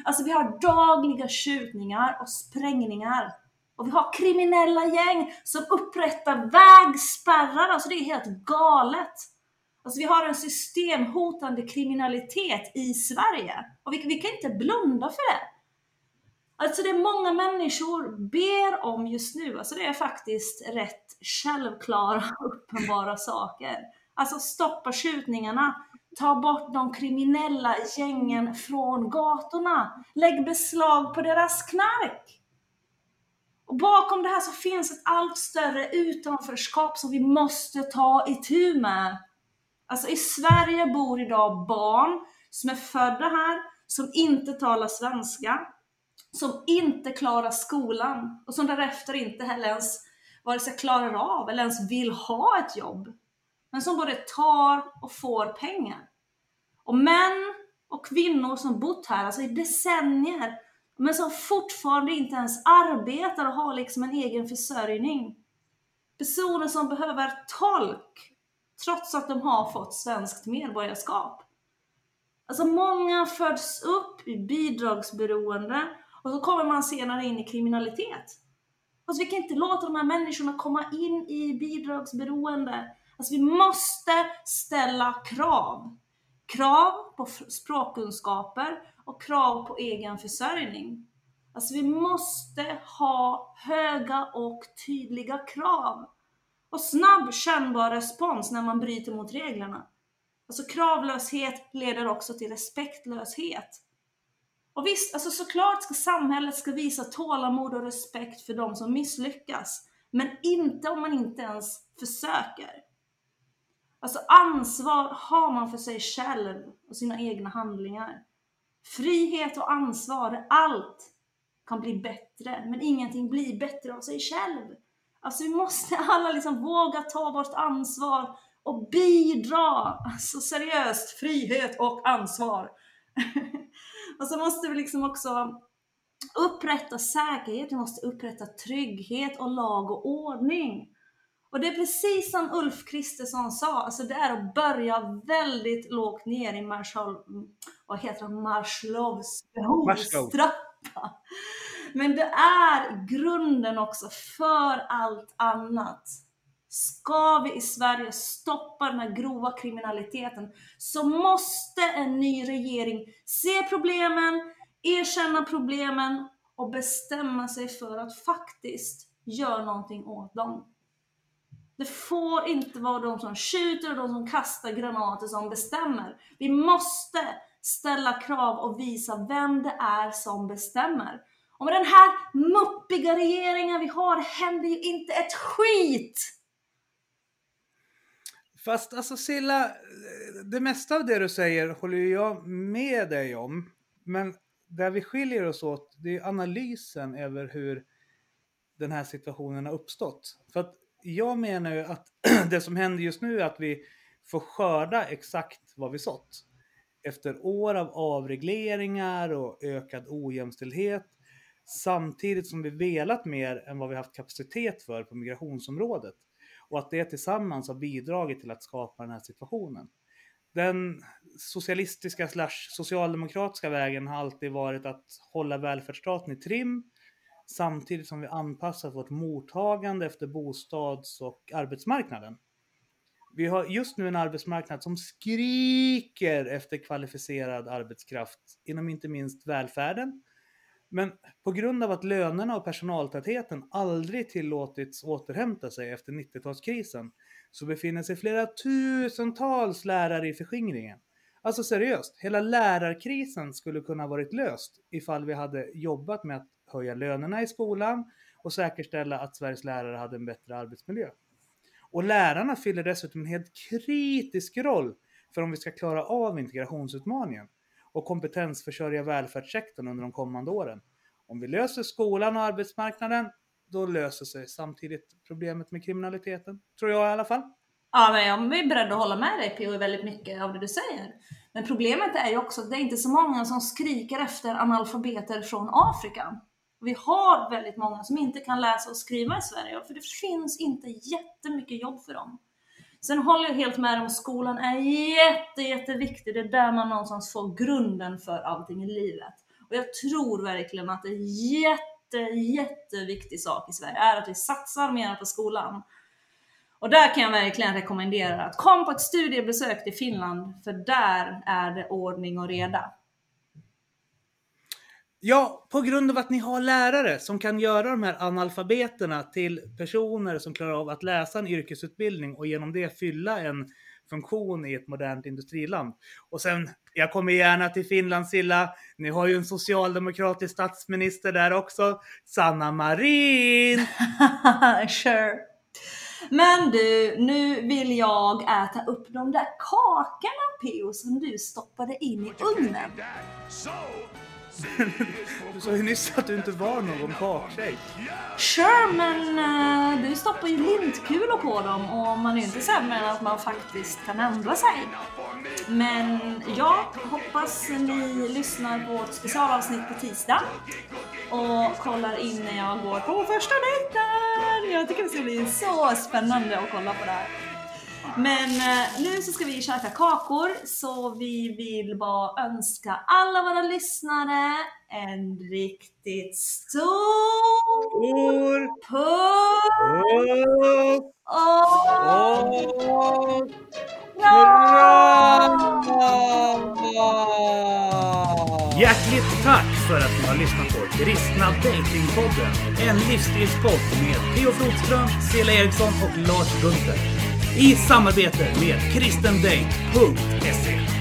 Alltså 0.03 0.23
vi 0.23 0.31
har 0.31 0.59
dagliga 0.61 1.27
skjutningar 1.27 2.17
och 2.21 2.29
sprängningar. 2.29 3.44
Och 3.75 3.87
vi 3.87 3.91
har 3.91 4.13
kriminella 4.13 4.85
gäng 4.85 5.33
som 5.43 5.65
upprättar 5.69 6.35
vägspärrar, 6.35 7.69
alltså 7.69 7.89
det 7.89 7.95
är 7.95 8.03
helt 8.03 8.45
galet. 8.45 9.13
Alltså 9.83 9.99
vi 9.99 10.05
har 10.05 10.25
en 10.25 10.35
systemhotande 10.35 11.61
kriminalitet 11.61 12.71
i 12.75 12.93
Sverige. 12.93 13.65
Och 13.83 13.93
vi, 13.93 13.97
vi 14.07 14.15
kan 14.15 14.31
inte 14.31 14.49
blunda 14.49 15.09
för 15.09 15.33
det. 15.33 15.41
Alltså 16.57 16.83
det 16.83 16.93
många 16.93 17.33
människor 17.33 18.29
ber 18.29 18.85
om 18.85 19.07
just 19.07 19.35
nu, 19.35 19.57
alltså 19.57 19.75
det 19.75 19.85
är 19.85 19.93
faktiskt 19.93 20.69
rätt 20.69 21.05
självklara, 21.21 22.23
uppenbara 22.39 23.17
saker. 23.17 23.77
Alltså 24.13 24.39
stoppa 24.39 24.91
skjutningarna, 24.91 25.75
ta 26.19 26.35
bort 26.35 26.73
de 26.73 26.93
kriminella 26.93 27.75
gängen 27.97 28.55
från 28.55 29.09
gatorna, 29.09 30.05
lägg 30.15 30.45
beslag 30.45 31.13
på 31.13 31.21
deras 31.21 31.63
knark. 31.63 32.34
Och 33.65 33.77
bakom 33.77 34.23
det 34.23 34.29
här 34.29 34.39
så 34.39 34.51
finns 34.51 34.91
ett 34.91 35.01
allt 35.05 35.37
större 35.37 35.89
utanförskap 35.89 36.97
som 36.97 37.11
vi 37.11 37.19
måste 37.19 37.83
ta 37.83 38.25
itu 38.27 38.79
med. 38.79 39.17
Alltså 39.87 40.07
i 40.07 40.15
Sverige 40.15 40.85
bor 40.85 41.21
idag 41.21 41.67
barn 41.67 42.25
som 42.49 42.69
är 42.69 42.75
födda 42.75 43.25
här, 43.25 43.61
som 43.87 44.11
inte 44.13 44.53
talar 44.53 44.87
svenska, 44.87 45.67
som 46.31 46.63
inte 46.67 47.11
klarar 47.11 47.51
skolan 47.51 48.43
och 48.47 48.55
som 48.55 48.65
därefter 48.67 49.13
inte 49.13 49.45
heller 49.45 49.67
ens 49.67 49.99
vare 50.43 50.59
sig 50.59 50.77
klarar 50.77 51.13
av 51.13 51.49
eller 51.49 51.63
ens 51.63 51.91
vill 51.91 52.11
ha 52.11 52.59
ett 52.59 52.77
jobb. 52.77 53.07
Men 53.71 53.81
som 53.81 53.97
både 53.97 54.15
tar 54.35 55.03
och 55.03 55.11
får 55.11 55.45
pengar. 55.45 56.09
Och 56.83 56.95
män 56.95 57.53
och 57.89 58.05
kvinnor 58.05 58.55
som 58.55 58.79
bott 58.79 59.05
här 59.05 59.25
alltså 59.25 59.41
i 59.41 59.47
decennier 59.47 60.64
men 60.97 61.13
som 61.13 61.31
fortfarande 61.31 62.11
inte 62.11 62.35
ens 62.35 62.65
arbetar 62.65 63.45
och 63.45 63.53
har 63.53 63.73
liksom 63.73 64.03
en 64.03 64.11
egen 64.11 64.47
försörjning. 64.47 65.35
Personer 66.17 66.67
som 66.67 66.89
behöver 66.89 67.31
tolk 67.59 68.31
trots 68.85 69.15
att 69.15 69.27
de 69.27 69.41
har 69.41 69.71
fått 69.71 69.93
svenskt 69.93 70.45
medborgarskap. 70.45 71.41
Alltså 72.47 72.65
många 72.65 73.25
föds 73.25 73.83
upp 73.83 74.27
i 74.27 74.37
bidragsberoende 74.37 75.87
och 76.23 76.31
så 76.31 76.39
kommer 76.39 76.63
man 76.63 76.83
senare 76.83 77.25
in 77.25 77.39
i 77.39 77.43
kriminalitet. 77.43 78.39
Alltså 79.05 79.23
vi 79.23 79.29
kan 79.29 79.43
inte 79.43 79.55
låta 79.55 79.85
de 79.85 79.95
här 79.95 80.03
människorna 80.03 80.53
komma 80.53 80.85
in 80.91 81.27
i 81.29 81.57
bidragsberoende. 81.59 82.95
Alltså 83.17 83.33
vi 83.33 83.41
måste 83.41 84.11
ställa 84.45 85.13
krav. 85.13 85.97
Krav 86.45 87.15
på 87.17 87.25
språkkunskaper 87.49 88.94
och 89.05 89.21
krav 89.21 89.67
på 89.67 89.77
egen 89.77 90.17
försörjning. 90.17 91.07
Alltså 91.53 91.73
vi 91.73 91.83
måste 91.83 92.81
ha 92.99 93.55
höga 93.57 94.25
och 94.33 94.63
tydliga 94.85 95.37
krav. 95.37 96.05
Och 96.69 96.81
snabb 96.81 97.33
kännbar 97.33 97.91
respons 97.91 98.51
när 98.51 98.61
man 98.61 98.79
bryter 98.79 99.15
mot 99.15 99.33
reglerna. 99.33 99.87
Alltså 100.47 100.63
kravlöshet 100.63 101.69
leder 101.73 102.07
också 102.07 102.33
till 102.33 102.49
respektlöshet. 102.49 103.69
Och 104.73 104.85
visst, 104.85 105.13
alltså 105.13 105.29
såklart 105.29 105.83
ska 105.83 105.93
samhället 105.93 106.55
ska 106.55 106.71
visa 106.71 107.03
tålamod 107.03 107.73
och 107.73 107.83
respekt 107.83 108.41
för 108.41 108.53
de 108.53 108.75
som 108.75 108.93
misslyckas. 108.93 109.87
Men 110.11 110.27
inte 110.43 110.89
om 110.89 111.01
man 111.01 111.13
inte 111.13 111.41
ens 111.41 111.79
försöker. 111.99 112.71
Alltså 113.99 114.19
ansvar 114.27 115.09
har 115.13 115.51
man 115.51 115.71
för 115.71 115.77
sig 115.77 115.99
själv 115.99 116.57
och 116.89 116.97
sina 116.97 117.19
egna 117.21 117.49
handlingar. 117.49 118.23
Frihet 118.85 119.57
och 119.57 119.71
ansvar, 119.71 120.45
allt 120.49 120.97
kan 121.67 121.81
bli 121.81 121.95
bättre, 121.95 122.65
men 122.69 122.81
ingenting 122.81 123.29
blir 123.29 123.59
bättre 123.59 123.93
av 123.93 124.01
sig 124.01 124.19
själv. 124.19 124.75
Alltså 125.21 125.43
vi 125.43 125.49
måste 125.49 125.97
alla 126.09 126.31
liksom 126.31 126.61
våga 126.63 127.01
ta 127.01 127.31
vårt 127.31 127.53
ansvar 127.53 128.39
och 128.63 128.89
bidra. 128.89 129.97
Alltså 130.13 130.39
seriöst, 130.39 131.19
frihet 131.19 131.79
och 131.79 132.09
ansvar. 132.09 132.69
och 134.19 134.27
så 134.27 134.37
måste 134.37 134.67
vi 134.67 134.75
liksom 134.75 135.03
också 135.03 135.61
upprätta 136.39 136.99
säkerhet, 136.99 137.71
vi 137.71 137.75
måste 137.75 138.07
upprätta 138.07 138.45
trygghet 138.45 139.39
och 139.39 139.49
lag 139.49 139.91
och 139.91 140.05
ordning. 140.05 140.94
Och 141.55 141.61
det 141.61 141.67
är 141.67 141.75
precis 141.75 142.31
som 142.31 142.51
Ulf 142.53 142.85
Kristersson 142.85 143.51
sa, 143.51 143.83
alltså 143.83 144.03
det 144.03 144.13
är 144.13 144.33
att 144.33 144.53
börja 144.53 145.21
väldigt 145.27 145.91
lågt 145.91 146.25
ner 146.25 146.53
i 146.53 146.61
Marshall, 146.61 147.17
vad 147.87 147.99
heter 147.99 148.27
det, 148.27 148.35
Marslows 148.35 149.43
behovstrappa. 149.53 151.11
Men 151.93 152.15
det 152.15 152.31
är 152.65 153.07
grunden 153.07 153.77
också 153.77 154.09
för 154.37 154.85
allt 154.89 155.35
annat. 155.37 156.03
Ska 156.67 157.39
vi 157.39 157.55
i 157.55 157.61
Sverige 157.61 158.11
stoppa 158.11 158.85
den 158.85 158.99
här 158.99 159.09
grova 159.09 159.51
kriminaliteten 159.51 160.49
så 160.77 161.03
måste 161.03 161.81
en 161.81 162.19
ny 162.19 162.47
regering 162.47 163.05
se 163.25 163.63
problemen, 163.69 164.53
erkänna 164.81 165.43
problemen 165.43 166.29
och 166.55 166.71
bestämma 166.71 167.47
sig 167.47 167.67
för 167.67 167.97
att 167.97 168.17
faktiskt 168.19 169.09
göra 169.25 169.65
någonting 169.65 170.05
åt 170.05 170.33
dem. 170.33 170.74
Det 171.77 171.85
får 171.85 172.47
inte 172.47 172.79
vara 172.79 172.99
de 172.99 173.19
som 173.19 173.35
skjuter 173.35 173.89
och 173.89 173.97
de 173.97 174.13
som 174.13 174.27
kastar 174.27 174.71
granater 174.71 175.27
som 175.27 175.49
bestämmer. 175.49 176.17
Vi 176.39 176.49
måste 176.49 177.19
ställa 177.61 178.21
krav 178.21 178.59
och 178.59 178.79
visa 178.79 179.25
vem 179.29 179.63
det 179.63 179.77
är 179.79 180.11
som 180.11 180.47
bestämmer. 180.47 181.21
Och 181.57 181.65
med 181.65 181.73
den 181.73 181.85
här 181.85 182.33
muppiga 182.33 183.15
regeringen 183.15 183.79
vi 183.79 183.87
har 183.87 184.21
händer 184.21 184.69
ju 184.69 184.81
inte 184.81 185.13
ett 185.13 185.33
skit! 185.33 186.19
Fast 188.65 188.93
alltså 188.93 189.17
Silla, 189.17 189.71
det 190.43 190.59
mesta 190.59 190.95
av 190.95 191.05
det 191.05 191.19
du 191.19 191.29
säger 191.29 191.69
håller 191.69 191.97
ju 191.97 192.09
jag 192.09 192.47
med 192.47 193.09
dig 193.09 193.35
om. 193.35 193.69
Men 194.03 194.33
där 194.67 194.89
vi 194.89 195.01
skiljer 195.01 195.43
oss 195.43 195.63
åt, 195.63 195.95
det 195.97 196.17
är 196.17 196.27
analysen 196.27 197.15
över 197.15 197.47
hur 197.47 197.83
den 198.79 198.91
här 198.91 199.03
situationen 199.03 199.65
har 199.65 199.73
uppstått. 199.73 200.37
För 200.53 200.59
att 200.59 200.75
jag 201.05 201.37
menar 201.37 201.73
ju 201.73 201.79
att 201.79 202.07
det 202.49 202.61
som 202.61 202.75
händer 202.75 203.03
just 203.03 203.21
nu 203.21 203.39
är 203.39 203.45
att 203.45 203.59
vi 203.59 203.83
får 204.31 204.39
skörda 204.39 205.03
exakt 205.03 205.73
vad 205.75 205.91
vi 205.91 205.99
sått. 205.99 206.45
Efter 207.03 207.45
år 207.45 207.75
av 207.75 207.89
avregleringar 207.89 209.29
och 209.29 209.63
ökad 209.63 210.05
ojämställdhet 210.07 211.05
samtidigt 211.83 212.47
som 212.47 212.61
vi 212.61 212.69
velat 212.69 213.25
mer 213.25 213.63
än 213.67 213.79
vad 213.79 213.89
vi 213.89 213.95
haft 213.95 214.15
kapacitet 214.15 214.83
för 214.83 215.03
på 215.03 215.15
migrationsområdet. 215.15 216.15
och 216.69 216.79
att 216.79 216.91
det 216.91 217.05
tillsammans 217.05 217.67
har 217.67 217.75
bidragit 217.75 218.39
till 218.39 218.51
att 218.51 218.63
skapa 218.63 219.03
den 219.03 219.11
här 219.11 219.19
situationen. 219.19 219.87
Den 220.53 221.01
socialistiska 221.37 222.27
slash 222.27 222.67
socialdemokratiska 222.69 223.69
vägen 223.69 224.07
har 224.07 224.15
alltid 224.15 224.51
varit 224.51 224.85
att 224.85 225.05
hålla 225.33 225.57
välfärdsstaten 225.57 226.33
i 226.33 226.35
trim 226.35 226.83
samtidigt 227.45 228.07
som 228.07 228.21
vi 228.21 228.27
anpassar 228.27 228.91
vårt 228.91 229.09
mottagande 229.09 230.05
efter 230.05 230.27
bostads 230.27 231.21
och 231.21 231.51
arbetsmarknaden. 231.53 232.37
Vi 233.35 233.45
har 233.45 233.65
just 233.65 233.97
nu 233.97 234.07
en 234.07 234.15
arbetsmarknad 234.15 234.83
som 234.83 234.97
skriker 234.97 236.45
efter 236.45 236.77
kvalificerad 236.77 237.67
arbetskraft 237.67 238.39
inom 238.65 238.89
inte 238.89 239.07
minst 239.07 239.47
välfärden. 239.47 240.23
Men 240.89 241.11
på 241.43 241.51
grund 241.51 241.83
av 241.83 241.91
att 241.91 242.03
lönerna 242.03 242.57
och 242.57 242.65
personaltätheten 242.65 243.63
aldrig 243.71 244.29
tillåtits 244.29 245.03
återhämta 245.03 245.71
sig 245.71 245.91
efter 245.91 246.11
90-talskrisen 246.11 247.11
så 247.51 247.65
befinner 247.65 248.03
sig 248.03 248.15
flera 248.15 248.45
tusentals 248.45 249.85
lärare 249.85 250.29
i 250.29 250.33
förskingringen. 250.33 250.99
Alltså 251.41 251.63
seriöst, 251.63 252.19
hela 252.19 252.41
lärarkrisen 252.41 253.53
skulle 253.53 253.81
kunna 253.81 254.07
varit 254.07 254.33
löst 254.33 254.79
ifall 254.91 255.25
vi 255.25 255.33
hade 255.33 255.71
jobbat 255.73 256.23
med 256.23 256.37
att 256.37 256.49
höja 256.67 256.95
lönerna 256.95 257.41
i 257.41 257.47
skolan 257.47 258.11
och 258.43 258.53
säkerställa 258.53 259.19
att 259.19 259.35
Sveriges 259.35 259.63
lärare 259.63 259.97
hade 259.97 260.15
en 260.15 260.25
bättre 260.25 260.57
arbetsmiljö. 260.57 261.09
Och 261.91 262.03
lärarna 262.03 262.55
fyller 262.55 262.83
dessutom 262.83 263.21
en 263.21 263.27
helt 263.27 263.51
kritisk 263.69 264.57
roll 264.57 264.95
för 265.35 265.41
om 265.41 265.51
vi 265.51 265.57
ska 265.57 265.71
klara 265.71 266.03
av 266.03 266.39
integrationsutmaningen 266.39 267.47
och 267.91 268.05
kompetensförsörja 268.05 269.03
välfärdssektorn 269.03 269.87
under 269.87 270.01
de 270.01 270.11
kommande 270.11 270.51
åren. 270.51 270.81
Om 271.27 271.39
vi 271.39 271.47
löser 271.47 271.83
skolan 271.83 272.37
och 272.37 272.43
arbetsmarknaden, 272.43 273.29
då 273.67 273.85
löser 273.85 274.25
sig 274.25 274.47
samtidigt 274.47 275.15
problemet 275.27 275.71
med 275.71 275.83
kriminaliteten. 275.83 276.61
Tror 276.79 276.91
jag 276.91 277.09
i 277.09 277.11
alla 277.11 277.25
fall. 277.25 277.41
Ja, 277.91 278.09
men 278.11 278.27
jag 278.27 278.59
är 278.59 278.67
beredd 278.67 278.91
att 278.91 278.97
hålla 278.97 279.15
med 279.15 279.39
dig 279.39 279.55
P.O. 279.57 279.73
i 279.73 279.77
väldigt 279.77 280.05
mycket 280.05 280.41
av 280.41 280.53
det 280.53 280.59
du 280.59 280.67
säger. 280.67 281.13
Men 281.53 281.65
problemet 281.67 282.15
är 282.15 282.29
ju 282.29 282.37
också 282.37 282.61
att 282.61 282.69
det 282.69 282.75
är 282.75 282.79
inte 282.79 282.97
så 282.97 283.09
många 283.09 283.45
som 283.45 283.61
skriker 283.61 284.19
efter 284.19 284.55
analfabeter 284.55 285.41
från 285.41 285.69
Afrika. 285.71 286.41
Vi 286.81 286.95
har 287.05 287.49
väldigt 287.49 287.77
många 287.77 288.03
som 288.03 288.17
inte 288.17 288.39
kan 288.39 288.61
läsa 288.61 288.89
och 288.89 288.97
skriva 288.97 289.37
i 289.37 289.41
Sverige, 289.41 289.81
för 289.87 289.93
det 289.93 290.05
finns 290.05 290.59
inte 290.59 290.87
jättemycket 290.87 291.81
jobb 291.81 292.05
för 292.05 292.13
dem. 292.13 292.39
Sen 293.01 293.19
håller 293.19 293.49
jag 293.49 293.55
helt 293.55 293.77
med 293.77 293.99
om 293.99 294.05
att 294.05 294.11
skolan 294.11 294.57
är 294.57 294.79
jätte, 294.79 295.61
jätteviktig. 295.61 296.33
Det 296.33 296.39
är 296.39 296.51
där 296.51 296.71
man 296.71 296.89
någonstans 296.89 297.33
får 297.33 297.55
grunden 297.55 298.19
för 298.19 298.37
allting 298.37 298.83
i 298.83 298.87
livet. 298.87 299.33
Och 299.69 299.75
jag 299.75 299.93
tror 299.93 300.43
verkligen 300.43 300.89
att 300.89 301.03
det 301.03 301.09
är 301.09 301.53
jätte, 301.53 302.17
jätteviktig 302.39 303.41
sak 303.41 303.69
i 303.69 303.73
Sverige 303.73 303.97
är 303.97 304.21
att 304.21 304.27
vi 304.27 304.35
satsar 304.35 304.91
mer 304.91 305.15
på 305.15 305.25
skolan. 305.25 305.83
Och 306.79 306.89
där 306.89 307.13
kan 307.13 307.23
jag 307.23 307.31
verkligen 307.31 307.73
rekommendera 307.73 308.43
att 308.43 308.57
kom 308.57 308.85
på 308.85 308.91
ett 308.91 309.01
studiebesök 309.01 309.83
till 309.83 309.93
Finland, 309.93 310.63
för 310.63 310.73
där 310.73 311.43
är 311.45 311.71
det 311.71 311.87
ordning 311.89 312.39
och 312.39 312.47
reda. 312.47 312.91
Ja, 315.27 315.67
på 315.71 315.81
grund 315.81 316.11
av 316.11 316.17
att 316.17 316.29
ni 316.29 316.37
har 316.37 316.61
lärare 316.61 317.19
som 317.19 317.39
kan 317.39 317.59
göra 317.59 317.89
de 317.89 318.03
här 318.03 318.15
analfabeterna 318.19 319.23
till 319.23 319.61
personer 319.77 320.39
som 320.39 320.53
klarar 320.53 320.81
av 320.81 320.89
att 320.89 321.03
läsa 321.03 321.39
en 321.39 321.47
yrkesutbildning 321.47 322.35
och 322.35 322.47
genom 322.47 322.73
det 322.73 322.99
fylla 322.99 323.39
en 323.39 323.65
funktion 324.09 324.65
i 324.65 324.73
ett 324.73 324.87
modernt 324.87 325.25
industriland. 325.25 325.93
Och 326.29 326.41
sen, 326.41 326.69
jag 326.93 327.11
kommer 327.11 327.33
gärna 327.33 327.69
till 327.69 327.85
Finland 327.85 328.27
Silla. 328.27 328.69
Ni 328.97 329.09
har 329.09 329.27
ju 329.27 329.35
en 329.35 329.45
socialdemokratisk 329.45 330.53
statsminister 330.53 331.31
där 331.31 331.53
också, 331.53 331.99
Sanna 332.25 332.71
Marin. 332.71 333.79
sure. 334.89 335.33
Men 336.29 336.71
du, 336.71 337.15
nu 337.17 337.61
vill 337.61 337.97
jag 337.97 338.41
äta 338.41 338.85
upp 338.87 339.07
de 339.09 339.31
där 339.31 339.47
kakorna 339.59 340.45
P.O. 340.61 340.93
som 340.93 341.19
du 341.19 341.37
stoppade 341.37 341.97
in 342.03 342.25
i 342.25 342.33
ugnen. 342.43 342.91
Du 345.53 345.61
sa 345.61 345.71
ju 345.71 345.83
nyss 345.83 346.11
att 346.15 346.27
du 346.27 346.35
inte 346.35 346.51
var 346.51 346.81
någon 346.81 347.13
kaktjej. 347.19 347.77
Sure, 348.37 348.93
men 348.93 349.39
uh, 349.39 350.09
du 350.09 350.15
stoppar 350.15 350.47
ju 350.47 350.57
lintkulor 350.57 351.37
på 351.37 351.61
dem 351.61 351.89
och 351.89 352.19
man 352.19 352.37
är 352.37 352.39
ju 352.39 352.45
inte 352.45 352.61
sämre 352.61 352.97
än 352.97 353.03
att 353.03 353.21
man 353.21 353.39
faktiskt 353.39 353.99
kan 354.05 354.19
ändra 354.19 354.55
sig. 354.55 354.87
Men 355.67 356.19
jag 356.57 356.83
hoppas 357.11 357.69
ni 357.69 358.29
lyssnar 358.29 358.85
på 358.85 359.03
ett 359.03 359.13
specialavsnitt 359.13 359.87
på 359.87 359.93
tisdag 359.99 360.41
och 361.29 361.77
kollar 361.77 362.19
in 362.19 362.43
när 362.43 362.57
jag 362.57 362.81
går 362.81 362.99
på 362.99 363.25
första 363.33 363.55
dejten. 363.55 364.71
Jag 364.71 364.87
tycker 364.87 365.03
det 365.03 365.09
ska 365.09 365.21
bli 365.21 365.45
så 365.45 365.95
spännande 365.95 366.59
att 366.59 366.71
kolla 366.71 366.93
på 366.93 367.05
det 367.05 367.11
här. 367.11 367.44
Men 368.17 368.49
eh, 368.49 368.87
nu 368.99 369.21
så 369.21 369.31
ska 369.31 369.45
vi 369.45 369.61
käka 369.61 369.89
kakor 369.89 370.49
så 370.65 371.15
vi 371.15 371.55
vill 371.57 371.97
bara 371.97 372.45
önska 372.45 372.99
alla 373.07 373.41
våra 373.41 373.61
lyssnare 373.61 374.53
en 374.89 375.37
riktigt 375.51 376.37
stor 376.37 376.81
puss 378.87 379.25
och 381.25 381.65
och 383.15 383.49
kram! 384.19 385.25
Hjärtligt 388.79 389.43
tack 389.43 389.65
för 389.87 389.97
att 389.97 390.21
ni 390.21 390.27
har 390.27 390.37
lyssnat 390.37 390.67
på 390.67 390.97
Kristna 390.97 391.45
Datingpodden. 391.63 392.51
En 392.87 392.97
livsstilspodd 393.09 393.83
med 394.01 394.35
Theo 394.35 394.51
Flodström, 394.51 395.07
Cela 395.31 395.51
Eriksson 395.51 395.93
och 396.03 396.17
Lars 396.17 396.61
Gunther. 396.61 397.24
I 397.57 397.75
samarbete 397.75 398.47
med 398.59 398.93
kristendate.se. 398.93 400.94